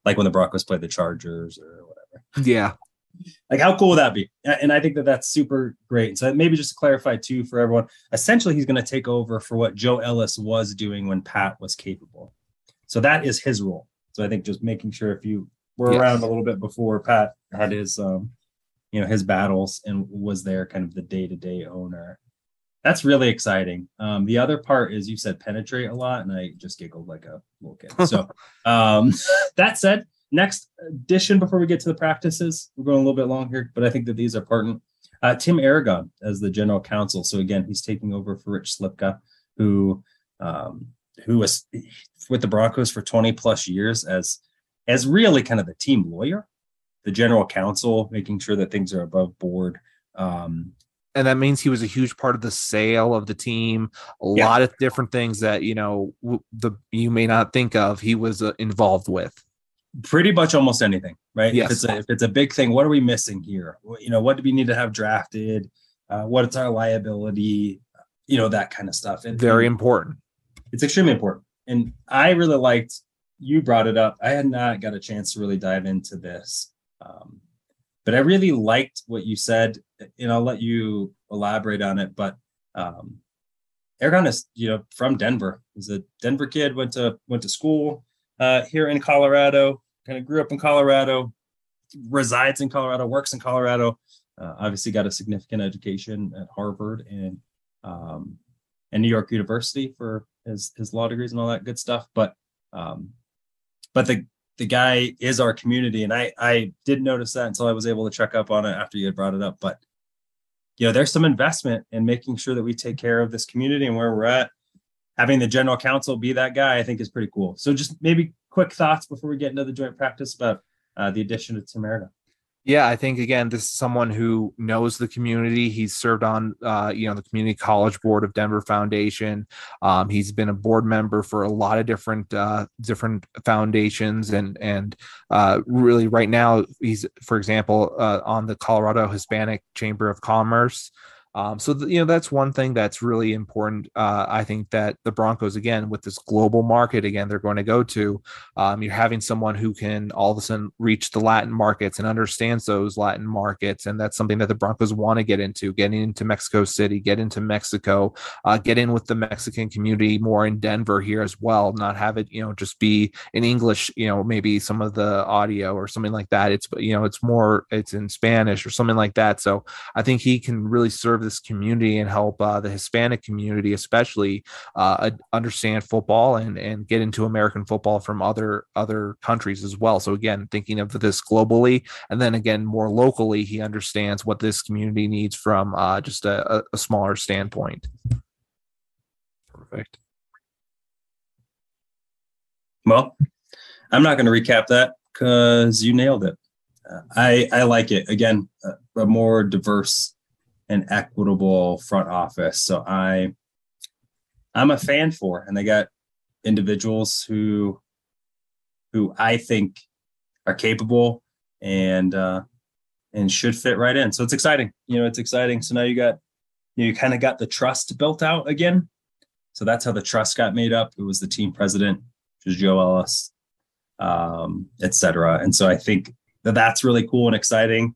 [0.04, 2.50] Like when the Broncos play the Chargers or whatever.
[2.50, 2.74] Yeah.
[3.50, 4.30] Like how cool would that be?
[4.44, 6.18] And I think that that's super great.
[6.18, 9.58] So maybe just to clarify too for everyone, essentially he's going to take over for
[9.58, 12.34] what Joe Ellis was doing when Pat was capable.
[12.88, 13.88] So that is his role.
[14.14, 16.02] So I think just making sure if you were yes.
[16.02, 18.32] around a little bit before Pat had his um,
[18.92, 22.20] you know his battles and was there kind of the day-to-day owner.
[22.84, 23.88] That's really exciting.
[24.00, 27.26] Um, the other part is you said penetrate a lot and i just giggled like
[27.26, 27.94] a little kid.
[28.08, 28.28] So
[28.66, 29.14] um,
[29.56, 33.28] that said next addition before we get to the practices we're going a little bit
[33.28, 34.82] long here but i think that these are important.
[35.24, 37.24] Uh, tim aragon as the general counsel.
[37.24, 39.20] So again he's taking over for rich slivka
[39.58, 40.04] who
[40.40, 40.88] um,
[41.26, 41.66] who was
[42.30, 44.40] with the broncos for 20 plus years as
[44.88, 46.48] as really kind of the team lawyer
[47.04, 49.80] the general counsel, making sure that things are above board.
[50.16, 50.74] Um,
[51.14, 53.92] and that means he was a huge part of the sale of the team.
[54.22, 54.48] A yeah.
[54.48, 56.14] lot of different things that you know
[56.54, 58.00] the you may not think of.
[58.00, 59.44] He was uh, involved with
[60.04, 61.54] pretty much almost anything, right?
[61.54, 61.66] Yes.
[61.66, 63.78] If it's, a, if it's a big thing, what are we missing here?
[64.00, 65.70] You know, what do we need to have drafted?
[66.10, 67.82] Uh, what's our liability?
[68.28, 69.26] You know, that kind of stuff.
[69.26, 70.18] And, Very important.
[70.72, 71.44] It's extremely important.
[71.68, 73.02] And I really liked
[73.40, 74.18] you brought it up.
[74.22, 77.42] I had not got a chance to really dive into this um,
[78.06, 79.78] but I really liked what you said,
[80.20, 82.16] and I'll let you elaborate on it.
[82.16, 82.38] But
[82.76, 83.18] um,
[84.00, 85.62] Aragon is, you know, from Denver.
[85.76, 86.76] He's a Denver kid.
[86.76, 88.04] went to went to school
[88.40, 89.82] uh, here in Colorado.
[90.06, 91.32] Kind of grew up in Colorado,
[92.10, 94.00] resides in Colorado, works in Colorado.
[94.40, 97.38] Uh, obviously, got a significant education at Harvard and
[97.84, 98.38] um,
[98.92, 102.08] and New York University for his his law degrees and all that good stuff.
[102.16, 102.34] But
[102.74, 103.10] um,
[103.94, 104.26] but the
[104.62, 106.04] the guy is our community.
[106.04, 108.70] And I, I didn't notice that until I was able to check up on it
[108.70, 109.58] after you had brought it up.
[109.60, 109.80] But,
[110.78, 113.88] you know, there's some investment in making sure that we take care of this community
[113.88, 114.52] and where we're at.
[115.18, 117.56] Having the general counsel be that guy, I think is pretty cool.
[117.58, 120.62] So just maybe quick thoughts before we get into the joint practice about
[120.96, 122.12] uh, the addition of Aragon.
[122.64, 125.70] Yeah, I think again, this is someone who knows the community.
[125.70, 129.48] He's served on, uh, you know, the community college board of Denver Foundation.
[129.82, 134.60] Um, he's been a board member for a lot of different uh, different foundations, and
[134.62, 134.96] and
[135.32, 140.92] uh, really right now he's, for example, uh, on the Colorado Hispanic Chamber of Commerce.
[141.34, 143.88] Um, so th- you know that's one thing that's really important.
[143.96, 147.64] Uh, I think that the Broncos again with this global market again they're going to
[147.64, 148.22] go to.
[148.58, 152.08] Um, you're having someone who can all of a sudden reach the Latin markets and
[152.08, 155.74] understands those Latin markets, and that's something that the Broncos want to get into.
[155.74, 158.14] Getting into Mexico City, get into Mexico,
[158.44, 161.74] uh, get in with the Mexican community more in Denver here as well.
[161.74, 163.90] Not have it you know just be in English.
[163.96, 166.52] You know maybe some of the audio or something like that.
[166.52, 169.40] It's you know it's more it's in Spanish or something like that.
[169.40, 169.64] So
[169.96, 174.44] I think he can really serve this community and help uh, the Hispanic community, especially,
[174.76, 180.00] uh, understand football and and get into American football from other other countries as well.
[180.00, 184.62] So again, thinking of this globally, and then again more locally, he understands what this
[184.62, 187.88] community needs from uh, just a, a smaller standpoint.
[189.54, 189.98] Perfect.
[192.86, 193.16] Well,
[193.92, 196.38] I'm not going to recap that because you nailed it.
[196.90, 198.50] Uh, I I like it again.
[198.98, 200.16] a more diverse
[200.72, 202.62] an equitable front office.
[202.64, 203.34] So I
[204.56, 205.88] I'm a fan for, and they got
[206.44, 207.80] individuals who
[208.94, 209.80] who I think
[210.46, 211.24] are capable
[211.62, 212.42] and uh,
[213.14, 214.12] and should fit right in.
[214.12, 214.72] So it's exciting.
[214.88, 215.62] You know, it's exciting.
[215.62, 216.20] So now you got
[216.76, 218.90] you, kind of got the trust built out again.
[219.54, 220.94] So that's how the trust got made up.
[220.98, 223.34] It was the team president, which is Joe Ellis,
[224.00, 225.40] um, et cetera.
[225.44, 226.14] And so I think
[226.44, 227.94] that that's really cool and exciting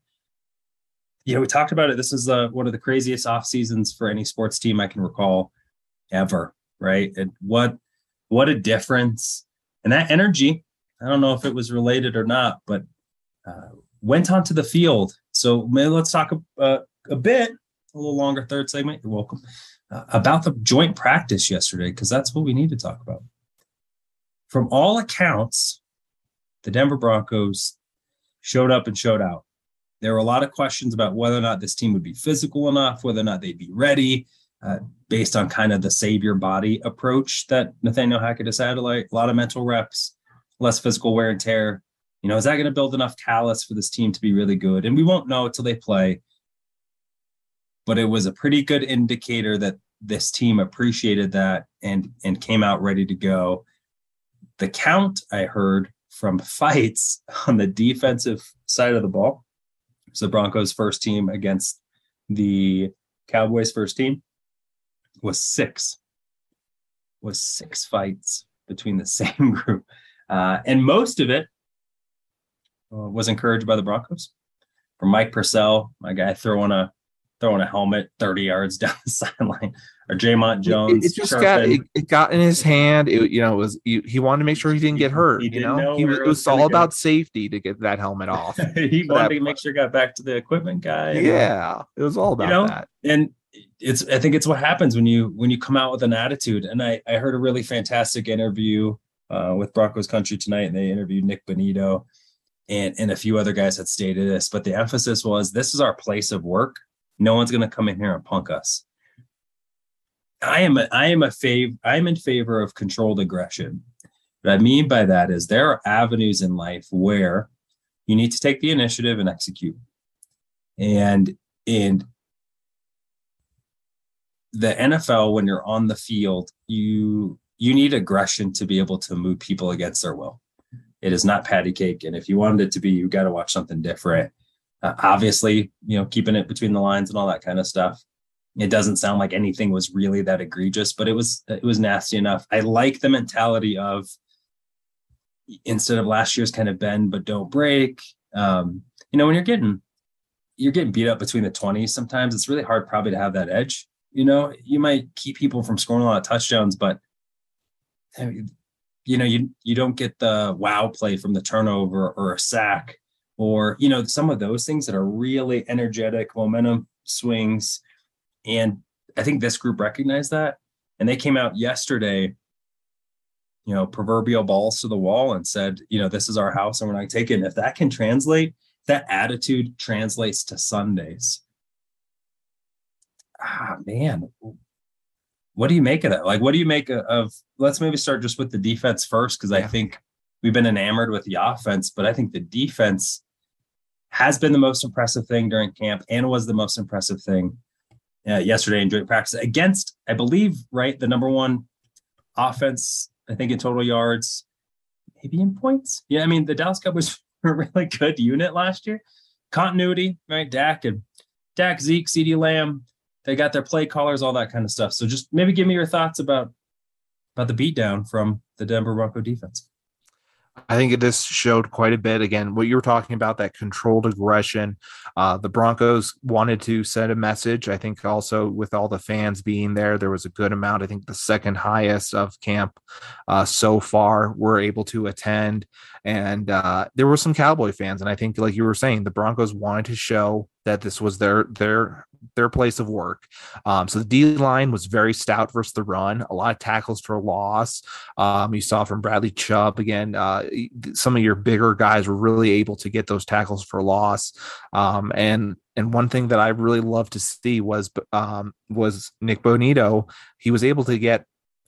[1.34, 1.96] know, we talked about it.
[1.96, 5.02] This is uh, one of the craziest off seasons for any sports team I can
[5.02, 5.52] recall
[6.12, 6.54] ever.
[6.78, 7.12] Right?
[7.16, 7.76] And what
[8.28, 9.46] what a difference!
[9.84, 10.64] And that energy.
[11.00, 12.82] I don't know if it was related or not, but
[13.46, 13.68] uh,
[14.00, 15.14] went onto the field.
[15.32, 16.78] So maybe let's talk a, uh,
[17.10, 19.02] a bit, a little longer third segment.
[19.02, 19.42] You're welcome.
[19.90, 23.22] Uh, about the joint practice yesterday, because that's what we need to talk about.
[24.48, 25.80] From all accounts,
[26.62, 27.76] the Denver Broncos
[28.40, 29.44] showed up and showed out
[30.02, 32.68] there were a lot of questions about whether or not this team would be physical
[32.68, 34.26] enough, whether or not they'd be ready,
[34.62, 34.78] uh,
[35.08, 38.78] based on kind of the save your body approach that Nathaniel Hackett has had.
[38.78, 40.16] Like a lot of mental reps,
[40.60, 41.82] less physical wear and tear.
[42.22, 44.56] You know, is that going to build enough callus for this team to be really
[44.56, 44.84] good?
[44.84, 46.20] And we won't know until they play.
[47.86, 52.62] But it was a pretty good indicator that this team appreciated that and and came
[52.62, 53.64] out ready to go.
[54.58, 59.45] The count I heard from fights on the defensive side of the ball
[60.20, 61.80] the Broncos first team against
[62.28, 62.90] the
[63.28, 64.22] Cowboys first team
[65.22, 65.98] was six
[67.20, 69.84] was six fights between the same group.
[70.28, 71.46] Uh, and most of it
[72.92, 74.32] uh, was encouraged by the Broncos.
[74.98, 76.92] From Mike Purcell my guy throwing a
[77.40, 79.74] throwing a helmet 30 yards down the sideline
[80.08, 81.04] or Dre'Mont Jones.
[81.04, 83.08] It, it just got it, it, got in his hand.
[83.08, 85.42] It, you know, it was he, he, wanted to make sure he didn't get hurt.
[85.42, 88.56] He, you know, know he, it was, all about safety to get that helmet off.
[88.74, 91.12] he wanted to make sure got back to the equipment guy.
[91.12, 92.66] Yeah, it was all about you know?
[92.66, 92.88] that.
[93.04, 93.30] And
[93.80, 96.64] it's I think it's what happens when you when you come out with an attitude.
[96.64, 98.96] And I I heard a really fantastic interview
[99.30, 102.04] uh, with Broncos Country tonight, and they interviewed Nik Bonitto.
[102.68, 105.80] And, and a few other guys had stated this, but the emphasis was this is
[105.80, 106.74] our place of work.
[107.18, 108.84] No one's going to come in here and punk us
[110.42, 113.82] I am a, I am a fav I am in favor of controlled aggression.
[114.42, 117.48] What I mean by that is there are avenues in life where
[118.06, 119.76] you need to take the initiative and execute.
[120.78, 121.36] And
[121.66, 122.04] and
[124.52, 129.16] the NFL, when you're on the field, you you need aggression to be able to
[129.16, 130.40] move people against their will.
[131.00, 133.30] It is not patty cake, and if you wanted it to be, you got to
[133.30, 134.32] watch something different.
[134.82, 138.02] Uh, obviously, you know, keeping it between the lines and all that kind of stuff.
[138.58, 142.16] It doesn't sound like anything was really that egregious, but it was it was nasty
[142.16, 142.46] enough.
[142.50, 144.06] I like the mentality of
[145.64, 148.00] instead of last year's kind of bend but don't break.
[148.34, 149.82] Um, you know, when you're getting
[150.56, 153.50] you're getting beat up between the 20s, sometimes it's really hard probably to have that
[153.50, 153.86] edge.
[154.12, 156.98] You know, you might keep people from scoring a lot of touchdowns, but
[158.18, 162.96] you know, you you don't get the wow play from the turnover or a sack
[163.36, 167.80] or you know some of those things that are really energetic momentum swings
[168.46, 168.78] and
[169.16, 170.58] I think this group recognized that.
[170.98, 172.34] And they came out yesterday,
[173.64, 176.80] you know, proverbial balls to the wall and said, you know, this is our house
[176.80, 177.44] and we're not taking.
[177.44, 178.54] If that can translate,
[178.86, 181.40] that attitude translates to Sundays.
[183.40, 184.30] Ah, man.
[185.54, 186.24] What do you make of that?
[186.24, 187.32] Like, what do you make of?
[187.58, 189.52] Let's maybe start just with the defense first, because.
[189.52, 189.98] I think
[190.42, 193.22] we've been enamored with the offense, but I think the defense
[194.10, 197.58] has been the most impressive thing during camp and was the most impressive thing
[198.28, 201.66] uh, yesterday in joint practice against, I believe, right, the number one
[202.36, 204.44] offense, I think in total yards,
[205.22, 206.04] maybe in points.
[206.08, 209.02] Yeah, I mean, the Dallas Cowboys were a really good unit last year.
[209.52, 210.50] Continuity, right?
[210.50, 211.02] Dak and
[211.54, 212.84] Dak, Zeke, CeeDee Lamb,
[213.24, 214.92] they got their play callers, all that kind of stuff.
[214.92, 216.52] So just maybe give me your thoughts about
[217.36, 219.68] about the beatdown from the Denver Bronco defense.
[220.68, 222.20] I think it just showed quite a bit.
[222.20, 224.76] Again, what you were talking about, that controlled aggression.
[225.16, 227.68] Uh, the Broncos wanted to send a message.
[227.68, 230.82] I think also with all the fans being there, there was a good amount.
[230.82, 232.78] I think the second highest of camp
[233.28, 235.66] uh, so far were able to attend.
[236.04, 238.00] And uh, there were some Cowboy fans.
[238.00, 241.16] And I think, like you were saying, the Broncos wanted to show that this was
[241.16, 243.26] their their their place of work.
[243.64, 247.00] Um, so the D line was very stout versus the run, a lot of tackles
[247.00, 247.82] for loss.
[248.18, 250.42] Um, you saw from Bradley Chubb again, uh,
[250.92, 254.32] some of your bigger guys were really able to get those tackles for loss.
[254.72, 259.42] Um, and and one thing that I really loved to see was um, was Nik
[259.42, 260.10] Bonitto.
[260.38, 261.24] He was able to get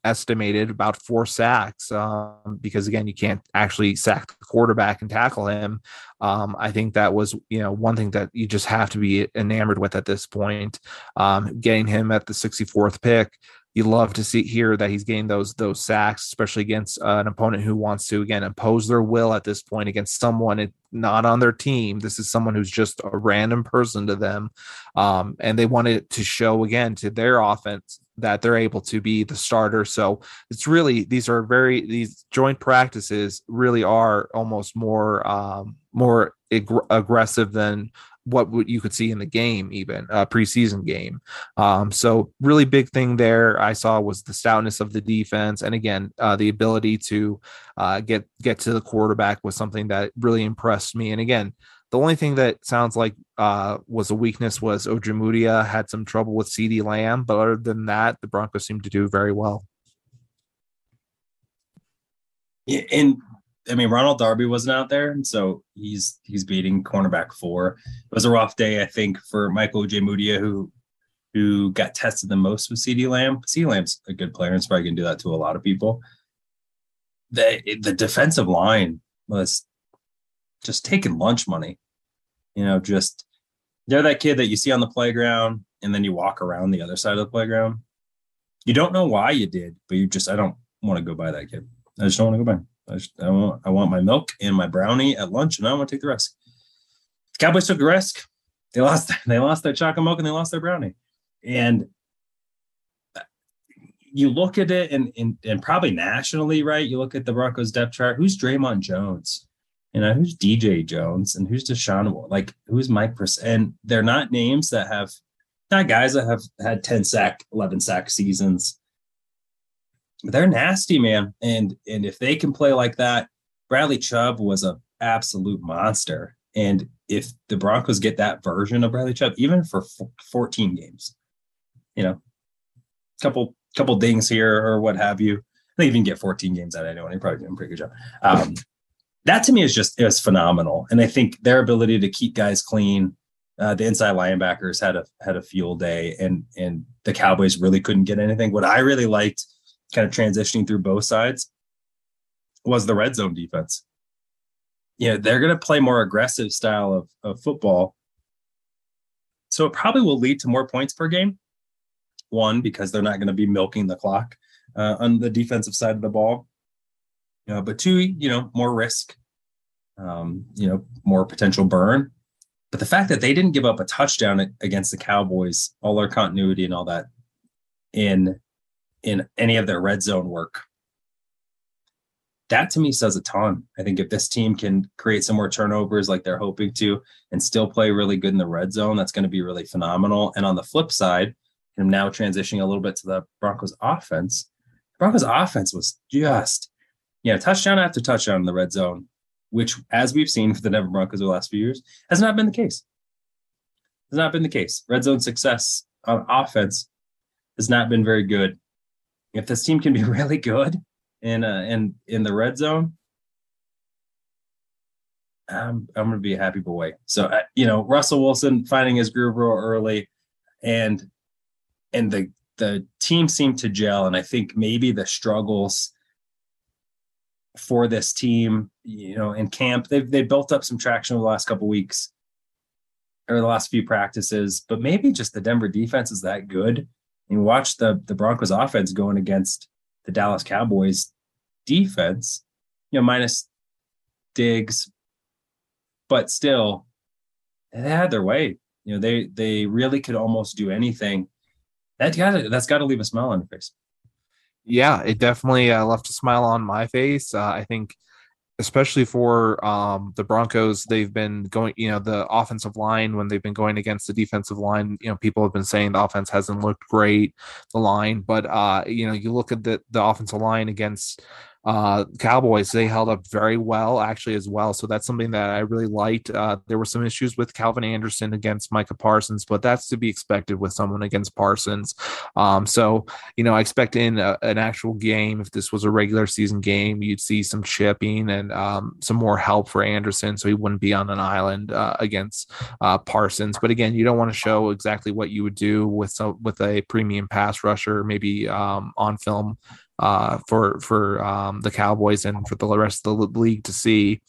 [0.09, 5.47] estimated about four sacks um, because again you can't actually sack the quarterback and tackle
[5.47, 5.81] him.
[6.21, 9.29] Um, i think that was you know one thing that you just have to be
[9.35, 10.81] enamored with at this point.
[11.17, 13.33] Um, getting him at the 64th pick
[13.79, 17.29] you love to see here that he's getting those those sacks, especially against uh, an
[17.29, 21.39] opponent who wants to again impose their will at this point against someone not on
[21.39, 22.01] their team.
[22.01, 24.51] This is someone who's just a random person to them,
[24.97, 29.25] um, and they wanted to show again to their offense that they're able to be
[29.25, 29.85] the starter.
[29.85, 36.35] So it's really these are very these joint practices really are almost more um, more
[36.53, 37.91] ag- aggressive than
[38.25, 41.21] what you could see in the game, even a preseason game.
[41.57, 45.75] Um, so really big thing there I saw was the stoutness of the defense, and
[45.75, 47.41] again uh, the ability to
[47.77, 51.13] uh, get get to the quarterback was something that really impressed me.
[51.13, 51.55] And again,
[51.91, 56.35] the only thing that sounds like uh, was a weakness was Ojemudia had some trouble
[56.35, 59.65] with CeeDee Lamb, but other than that, the Broncos seemed to do very well.
[62.67, 63.17] Yeah, and
[63.71, 67.79] I mean, Ronald Darby wasn't out there, and so he's he's beating cornerback four.
[67.87, 70.71] It was a rough day, I think, for Michael Ojemudia, who
[71.33, 73.41] who got tested the most with CeeDee Lamb.
[73.47, 76.01] CeeDee Lamb's a good player, and probably can do that to a lot of people.
[77.31, 79.65] The the defensive line was
[80.65, 81.79] just taking lunch money.
[82.55, 83.25] You know, just
[83.87, 86.83] they're that kid that you see on the playground, and then you walk around the
[86.83, 87.79] other side of the playground.
[88.65, 91.31] You don't know why you did, but you just I don't want to go by
[91.31, 91.67] that kid.
[92.01, 92.93] I just don't want to go by.
[92.93, 95.73] I, just, I want I want my milk and my brownie at lunch, and I
[95.73, 96.35] want to take the risk.
[97.33, 98.29] The Cowboys took the risk.
[98.75, 99.11] They lost.
[99.27, 100.95] They lost their chocolate milk and they lost their brownie.
[101.45, 101.87] And
[103.17, 103.23] uh,
[104.01, 106.87] you look at it, and, and and probably nationally, right?
[106.87, 108.17] You look at the Broncos depth chart.
[108.17, 109.48] Who's Dre'Mont Jones?
[109.93, 112.29] You know, who's DJ Jones and who's DeShawn?
[112.31, 113.17] Like, who's Mike?
[113.43, 115.11] And they're not names that have
[115.71, 118.79] not guys that have had 10 sack, 11 sack seasons
[120.23, 121.35] they're nasty, man.
[121.43, 123.29] And and if they can play like that,
[123.69, 126.37] Bradley Chubb was a absolute monster.
[126.57, 129.85] And if the Broncos get that version of Bradley Chubb, even for
[130.31, 131.15] 14 games,
[131.95, 132.21] you know,
[133.23, 135.43] couple couple dings here or what have you,
[135.77, 137.13] they even get 14 games out of anyone.
[137.13, 137.93] He probably doing a pretty good job.
[138.23, 138.55] Um,
[139.29, 140.87] that to me is just is phenomenal.
[140.91, 143.17] And I think their ability to keep guys clean.
[143.59, 147.81] Uh, the inside linebackers had a had a fuel day, and and the Cowboys really
[147.81, 148.53] couldn't get anything.
[148.53, 149.45] What I really liked
[149.95, 151.51] kind of transitioning through both sides
[152.65, 153.85] was the red zone defense.
[154.99, 157.95] You know, they're going to play more aggressive style of, of football.
[159.51, 161.39] So it probably will lead to more points per game.
[162.31, 164.37] One, because they're not going to be milking the clock
[164.77, 166.48] uh, on the defensive side of the ball.
[167.49, 169.17] Uh, but two, you know, more risk,
[169.97, 172.11] um, you know, more potential burn.
[172.71, 176.09] But the fact that they didn't give up a touchdown against the Cowboys, all their
[176.09, 177.07] continuity and all that
[177.93, 178.39] in
[179.03, 180.63] in any of their red zone work.
[182.49, 183.65] That to me says a ton.
[183.79, 187.43] I think if this team can create some more turnovers like they're hoping to and
[187.43, 190.33] still play really good in the red zone, that's going to be really phenomenal.
[190.35, 191.35] And on the flip side,
[191.79, 194.51] I'm now transitioning a little bit to the Broncos offense.
[194.99, 196.71] Broncos offense was just,
[197.23, 199.07] you know, touchdown after touchdown in the red zone,
[199.51, 202.47] which, as we've seen for the Denver Broncos the last few years, has not been
[202.47, 202.85] the case.
[204.11, 204.85] Has not been the case.
[204.89, 206.89] Red zone success on offense
[207.57, 208.59] has not been very good
[209.35, 210.77] if this team can be really good
[211.23, 212.95] in uh, in in the red zone,
[215.49, 216.93] I'm I'm gonna be a happy boy.
[217.07, 220.09] So uh, you know, Russell Wilson finding his groove real early,
[220.63, 221.03] and
[221.93, 225.93] and the the team seemed to gel, and I think maybe the struggles
[227.57, 231.29] for this team, you know, in camp, they've they built up some traction over the
[231.29, 232.13] last couple weeks.
[233.29, 236.89] or the last few practices, but maybe just the Denver defense is that good.
[237.31, 239.69] And watch the the Broncos offense going against
[240.05, 241.13] the Dallas Cowboys
[241.67, 242.45] defense,
[242.91, 243.49] you know, minus
[244.35, 244.91] Diggs,
[246.09, 246.87] but still,
[247.73, 248.57] they had their way.
[248.85, 251.29] You know, they they really could almost do anything.
[251.99, 253.73] That got that's got to leave a smile on your face.
[254.69, 257.35] Yeah, it definitely uh, left a smile on my face.
[257.35, 257.97] Uh, I think
[258.59, 263.43] especially for um, the Broncos, they've been going, you know, the offensive line when they've
[263.43, 266.61] been going against the defensive line, you know, people have been saying the offense hasn't
[266.61, 267.35] looked great,
[267.73, 271.23] the line, but uh, you know, you look at the the offensive line against
[271.65, 274.73] uh, Cowboys, they held up very well, actually, as well.
[274.73, 276.31] So that's something that I really liked.
[276.31, 280.09] Uh, there were some issues with Calvin Anderson against Micah Parsons, but that's to be
[280.09, 281.95] expected with someone against Parsons.
[282.37, 283.07] Um, so,
[283.37, 286.61] you know, I expect in a, an actual game, if this was a regular season
[286.61, 290.81] game, you'd see some chipping and um, some more help for Anderson so he wouldn't
[290.81, 293.59] be on an island uh, against uh, Parsons.
[293.61, 296.61] But again, you don't want to show exactly what you would do with some, with
[296.61, 299.59] a premium pass rusher, maybe um, on film
[299.99, 304.21] uh, for for um, the Cowboys and for the rest of the league to see.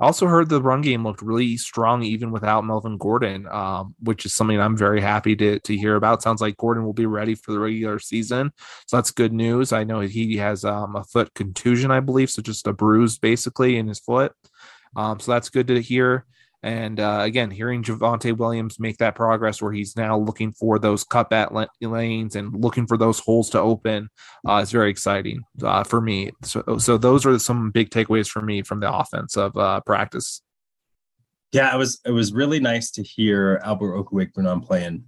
[0.00, 4.24] I also heard the run game looked really strong even without Melvin Gordon, um, which
[4.24, 6.22] is something I'm very happy to to hear about.
[6.22, 8.50] Sounds like Gordon will be ready for the regular season,
[8.86, 9.72] so that's good news.
[9.72, 13.76] I know he has um, a foot contusion, I believe, so just a bruise basically
[13.76, 14.32] in his foot.
[14.96, 16.26] Um, so that's good to hear.
[16.62, 21.04] And uh, again, hearing Javonte Williams make that progress where he's now looking for those
[21.04, 24.10] cutback lanes and looking for those holes to open
[24.46, 26.30] uh, is very exciting uh, for me.
[26.44, 30.42] So, so those are some big takeaways for me from the offense of uh, practice.
[31.52, 35.04] Yeah, it was it was really nice to hear Albert Okwuegbunam playing.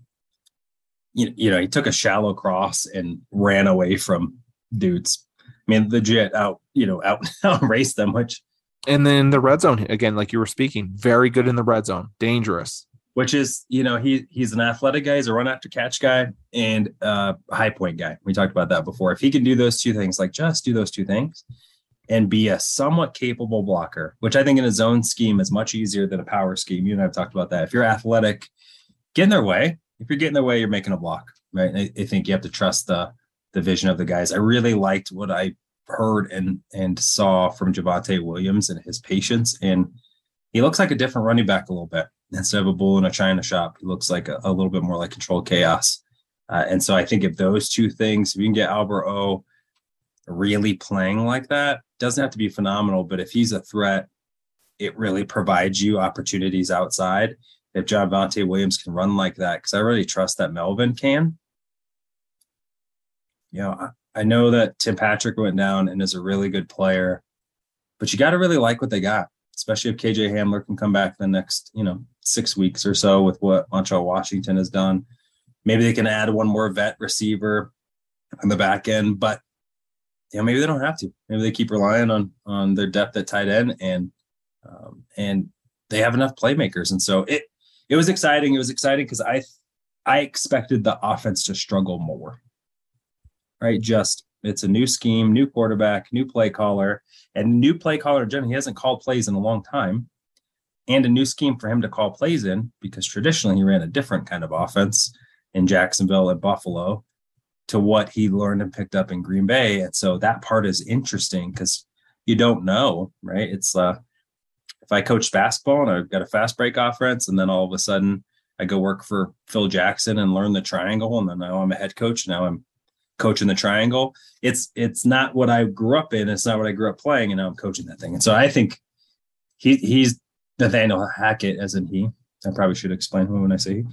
[1.14, 4.38] You, you know, he took a shallow cross and ran away from
[4.76, 5.26] dudes.
[5.38, 8.42] I mean, legit out, you know, out, out raced them, which
[8.86, 11.86] and then the red zone again, like you were speaking, very good in the red
[11.86, 12.86] zone, dangerous.
[13.14, 16.28] Which is, you know, he he's an athletic guy, he's a run after catch guy,
[16.54, 18.16] and a high point guy.
[18.24, 19.12] We talked about that before.
[19.12, 21.44] If he can do those two things, like just do those two things,
[22.08, 25.74] and be a somewhat capable blocker, which I think in a zone scheme is much
[25.74, 26.86] easier than a power scheme.
[26.86, 27.64] You and I have talked about that.
[27.64, 28.48] If you're athletic,
[29.14, 29.78] get in their way.
[30.00, 31.70] If you're getting their way, you're making a block, right?
[31.74, 33.12] I, I think you have to trust the
[33.52, 34.32] the vision of the guys.
[34.32, 35.54] I really liked what I
[35.86, 39.58] heard and and saw from Javonte Williams and his patience.
[39.62, 39.92] And
[40.52, 42.06] he looks like a different running back a little bit.
[42.32, 44.82] Instead of a bull in a china shop, he looks like a, a little bit
[44.82, 46.02] more like controlled chaos.
[46.48, 49.44] Uh, and so I think if those two things, if you can get Albert O
[50.26, 54.08] really playing like that, doesn't have to be phenomenal, but if he's a threat,
[54.78, 57.36] it really provides you opportunities outside.
[57.74, 61.38] If Javonte Williams can run like that, because I really trust that Melvin can.
[63.50, 67.22] You know, I know that Tim Patrick went down and is a really good player,
[67.98, 70.92] but you got to really like what they got, especially if KJ Hamler can come
[70.92, 75.06] back the next, you know, six weeks or so with what Montrell Washington has done.
[75.64, 77.72] Maybe they can add one more vet receiver
[78.42, 79.40] on the back end, but
[80.32, 81.12] you know, maybe they don't have to.
[81.28, 84.10] Maybe they keep relying on on their depth at tight end and
[84.68, 85.48] um, and
[85.90, 86.90] they have enough playmakers.
[86.90, 87.44] And so it
[87.88, 88.54] it was exciting.
[88.54, 89.42] It was exciting because I
[90.06, 92.40] I expected the offense to struggle more
[93.62, 93.80] right?
[93.80, 97.02] Just it's a new scheme, new quarterback, new play caller,
[97.34, 98.44] and new play caller in.
[98.44, 100.08] He hasn't called plays in a long time,
[100.88, 103.86] and a new scheme for him to call plays in because traditionally he ran a
[103.86, 105.16] different kind of offense
[105.54, 107.04] in Jacksonville and Buffalo
[107.68, 109.80] to what he learned and picked up in Green Bay.
[109.80, 111.86] And so that part is interesting because
[112.26, 113.48] you don't know, right?
[113.48, 113.98] It's uh
[114.82, 117.72] if I coach basketball and I've got a fast break offense, and then all of
[117.72, 118.24] a sudden
[118.58, 121.76] I go work for Phil Jackson and learn the triangle, and then now I'm a
[121.76, 122.26] head coach.
[122.26, 122.64] Now I'm
[123.22, 124.14] coaching the triangle.
[124.42, 126.28] It's it's not what I grew up in.
[126.28, 128.14] It's not what I grew up playing, and now I'm coaching that thing.
[128.14, 128.80] And so I think
[129.56, 130.20] he he's
[130.58, 132.08] Nathaniel Hackett, as in he.
[132.44, 133.84] I probably should explain who when I say he.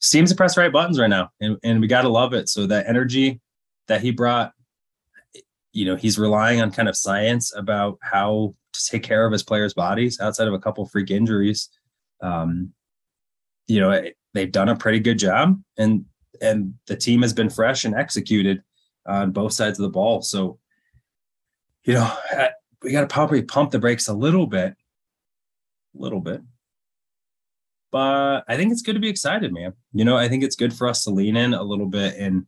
[0.00, 2.48] Seems to press the right buttons right now, and and we gotta love it.
[2.48, 3.40] So that energy
[3.86, 4.52] that he brought,
[5.72, 9.44] you know, he's relying on kind of science about how to take care of his
[9.44, 11.70] players' bodies outside of a couple freak injuries.
[12.20, 12.72] Um,
[13.68, 14.02] you know,
[14.34, 16.04] they've done a pretty good job, and
[16.40, 18.62] and the team has been fresh and executed
[19.06, 20.22] on both sides of the ball.
[20.22, 20.58] So,
[21.84, 22.12] you know,
[22.82, 24.74] we got to probably pump the brakes a little bit,
[25.96, 26.42] a little bit.
[27.92, 29.72] But I think it's good to be excited, man.
[29.92, 32.46] You know, I think it's good for us to lean in a little bit and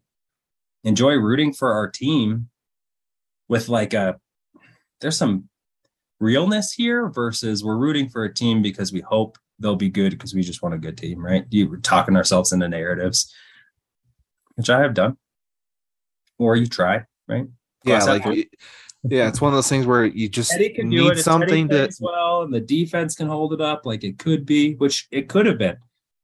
[0.84, 2.48] enjoy rooting for our team
[3.48, 4.20] with like a
[5.00, 5.48] there's some
[6.20, 10.34] realness here versus we're rooting for a team because we hope they'll be good because
[10.34, 11.44] we just want a good team, right?
[11.50, 13.32] You are talking ourselves into narratives
[14.58, 15.16] which I have done,
[16.36, 17.46] or you try, right?
[17.84, 18.24] yeah, like
[19.04, 21.22] Yeah, it's one of those things where you just Eddie can do need it.
[21.22, 21.88] Something to.
[22.00, 25.46] well, and the defense can hold it up like it could be, which it could
[25.46, 25.76] have been.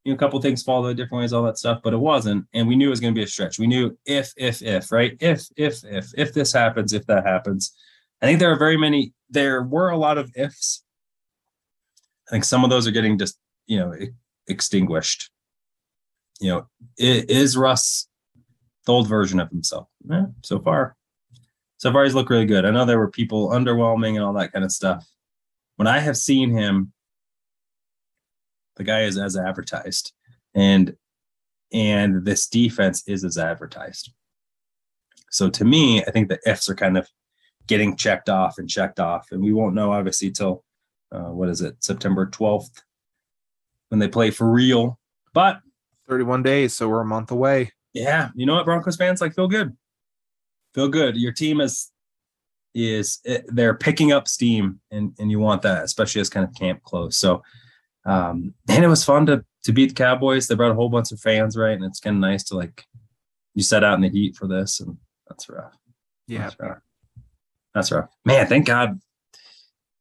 [0.02, 2.44] You know, a couple things fall the different ways, all that stuff, but it wasn't.
[2.52, 3.58] And we knew it was going to be a stretch.
[3.58, 5.16] We knew if, if, if, right?
[5.20, 7.72] If, if, if, if this happens, if that happens.
[8.20, 9.14] I think there are very many.
[9.30, 10.82] There were a lot of ifs.
[12.28, 13.94] I think some of those are getting just you know
[14.48, 15.30] extinguished.
[16.40, 16.68] You know,
[16.98, 18.08] is Russ
[18.86, 19.88] the old version of himself?
[20.10, 20.96] Eh, so far,
[21.78, 22.64] so far he's looked really good.
[22.64, 25.06] I know there were people underwhelming and all that kind of stuff.
[25.76, 26.92] When I have seen him,
[28.76, 30.12] the guy is as advertised,
[30.54, 30.96] and
[31.72, 34.12] and this defense is as advertised.
[35.30, 37.08] So to me, I think the ifs are kind of
[37.66, 40.64] getting checked off and checked off, and we won't know obviously till
[41.12, 42.82] uh, what is it September twelfth
[43.88, 44.98] when they play for real.
[45.32, 45.60] But
[46.08, 47.72] 31 days, so we're a month away.
[47.94, 49.74] Yeah, you know what, Broncos fans like feel good,
[50.74, 51.16] feel good.
[51.16, 51.90] Your team is
[52.74, 56.54] is eh, they're picking up steam, and and you want that, especially as kind of
[56.54, 57.16] camp close.
[57.16, 57.42] So,
[58.04, 60.46] um, and it was fun to to beat the Cowboys.
[60.46, 61.76] They brought a whole bunch of fans, right?
[61.76, 62.84] And it's kind of nice to like
[63.54, 65.76] you set out in the heat for this, and that's rough.
[66.26, 66.38] Yeah.
[66.38, 66.78] That's rough.
[67.74, 68.08] That's rough.
[68.24, 69.00] Man, thank God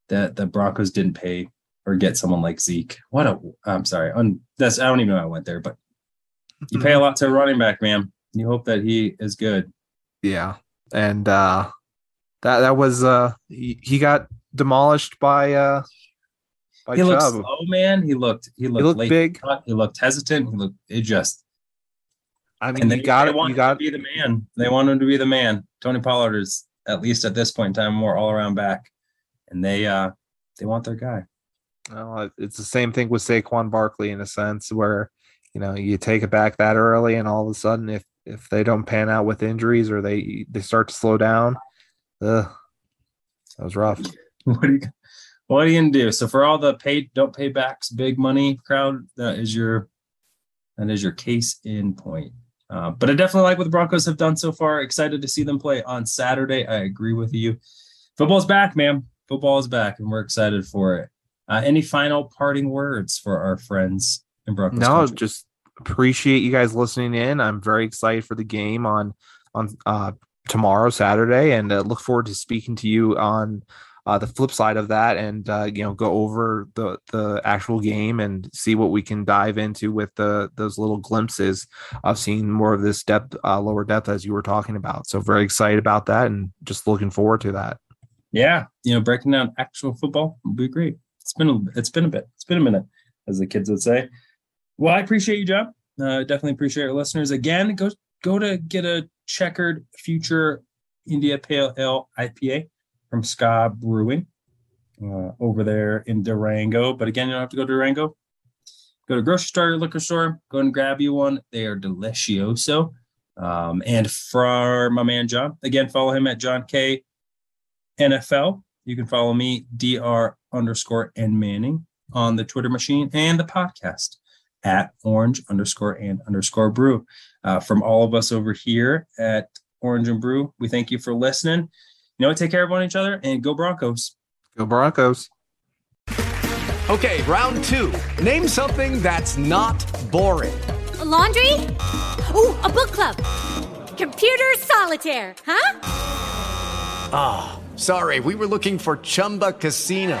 [0.08, 1.48] that the Broncos didn't pay
[1.86, 2.98] or get someone like Zeke.
[3.10, 4.12] What a I'm sorry.
[4.12, 5.76] Un, that's I don't even know how I went there, but
[6.70, 8.12] you pay a lot to a running back, man.
[8.32, 9.72] You hope that he is good.
[10.22, 10.56] Yeah.
[10.92, 11.70] And uh
[12.42, 15.82] that that was uh he, he got demolished by uh
[16.86, 18.02] by he looked slow, man.
[18.02, 19.40] He looked he looked, looked late big.
[19.40, 19.62] cut.
[19.66, 20.50] He looked hesitant.
[20.50, 21.44] He looked it just
[22.60, 24.46] I mean and you they, got they it want you got to be the man.
[24.56, 25.66] They want him to be the man.
[25.80, 28.90] Tony Pollard is at least at this point in time more all around back.
[29.48, 30.10] And they uh
[30.58, 31.24] they want their guy.
[31.90, 35.10] well, it's the same thing with Saquon Barkley in a sense where
[35.54, 38.48] you know you take it back that early and all of a sudden if if
[38.48, 41.56] they don't pan out with injuries or they they start to slow down,
[42.22, 42.50] ugh,
[43.56, 44.00] that was rough.
[44.44, 44.80] what are you
[45.46, 46.10] what are you gonna do?
[46.10, 49.88] So for all the paid don't pay backs big money crowd, that is your
[50.76, 52.32] that is your case in point.
[52.70, 54.80] Uh, but I definitely like what the Broncos have done so far.
[54.80, 56.66] Excited to see them play on Saturday.
[56.66, 57.58] I agree with you.
[58.16, 59.04] Football's back, man.
[59.28, 61.10] Football is back, and we're excited for it.
[61.46, 64.78] Uh, any final parting words for our friends in Broncos?
[64.78, 65.16] no country?
[65.16, 65.46] just
[65.80, 69.12] appreciate you guys listening in i'm very excited for the game on
[69.54, 70.12] on uh
[70.48, 73.62] tomorrow saturday and uh, look forward to speaking to you on
[74.06, 77.80] uh the flip side of that and uh you know go over the the actual
[77.80, 81.66] game and see what we can dive into with the those little glimpses
[82.04, 85.18] of seeing more of this depth uh lower depth as you were talking about so
[85.18, 87.78] very excited about that and just looking forward to that
[88.34, 90.96] yeah, you know, breaking down actual football would be great.
[91.20, 92.84] It's been a, it's been a bit, it's been a minute,
[93.28, 94.08] as the kids would say.
[94.76, 95.74] Well, I appreciate you, John.
[96.00, 97.30] Uh, definitely appreciate our listeners.
[97.30, 97.90] Again, go
[98.22, 100.62] go to get a checkered future
[101.08, 102.68] India Pale Ale IPA
[103.10, 104.26] from Ska Brewing
[105.02, 106.92] uh, over there in Durango.
[106.92, 108.16] But again, you don't have to go to Durango.
[109.06, 111.40] Go to grocery store, or liquor store, go and grab you one.
[111.52, 112.92] They are delicioso.
[113.36, 117.02] Um, and for my man John, again, follow him at John K
[118.00, 118.62] NFL.
[118.86, 124.16] You can follow me, dr underscore n Manning, on the Twitter machine and the podcast
[124.64, 127.06] at orange underscore and underscore brew.
[127.44, 129.48] Uh, from all of us over here at
[129.80, 131.68] Orange and Brew, we thank you for listening.
[132.18, 134.16] You know, take care of one each other and go Broncos.
[134.56, 135.28] go broncos
[136.90, 137.90] Okay, round two.
[138.22, 140.52] Name something that's not boring.
[140.98, 141.50] A laundry?
[142.34, 143.16] Ooh, a book club.
[143.96, 145.80] Computer solitaire, huh?
[147.10, 150.20] Ah, sorry, we were looking for Chumba Casino.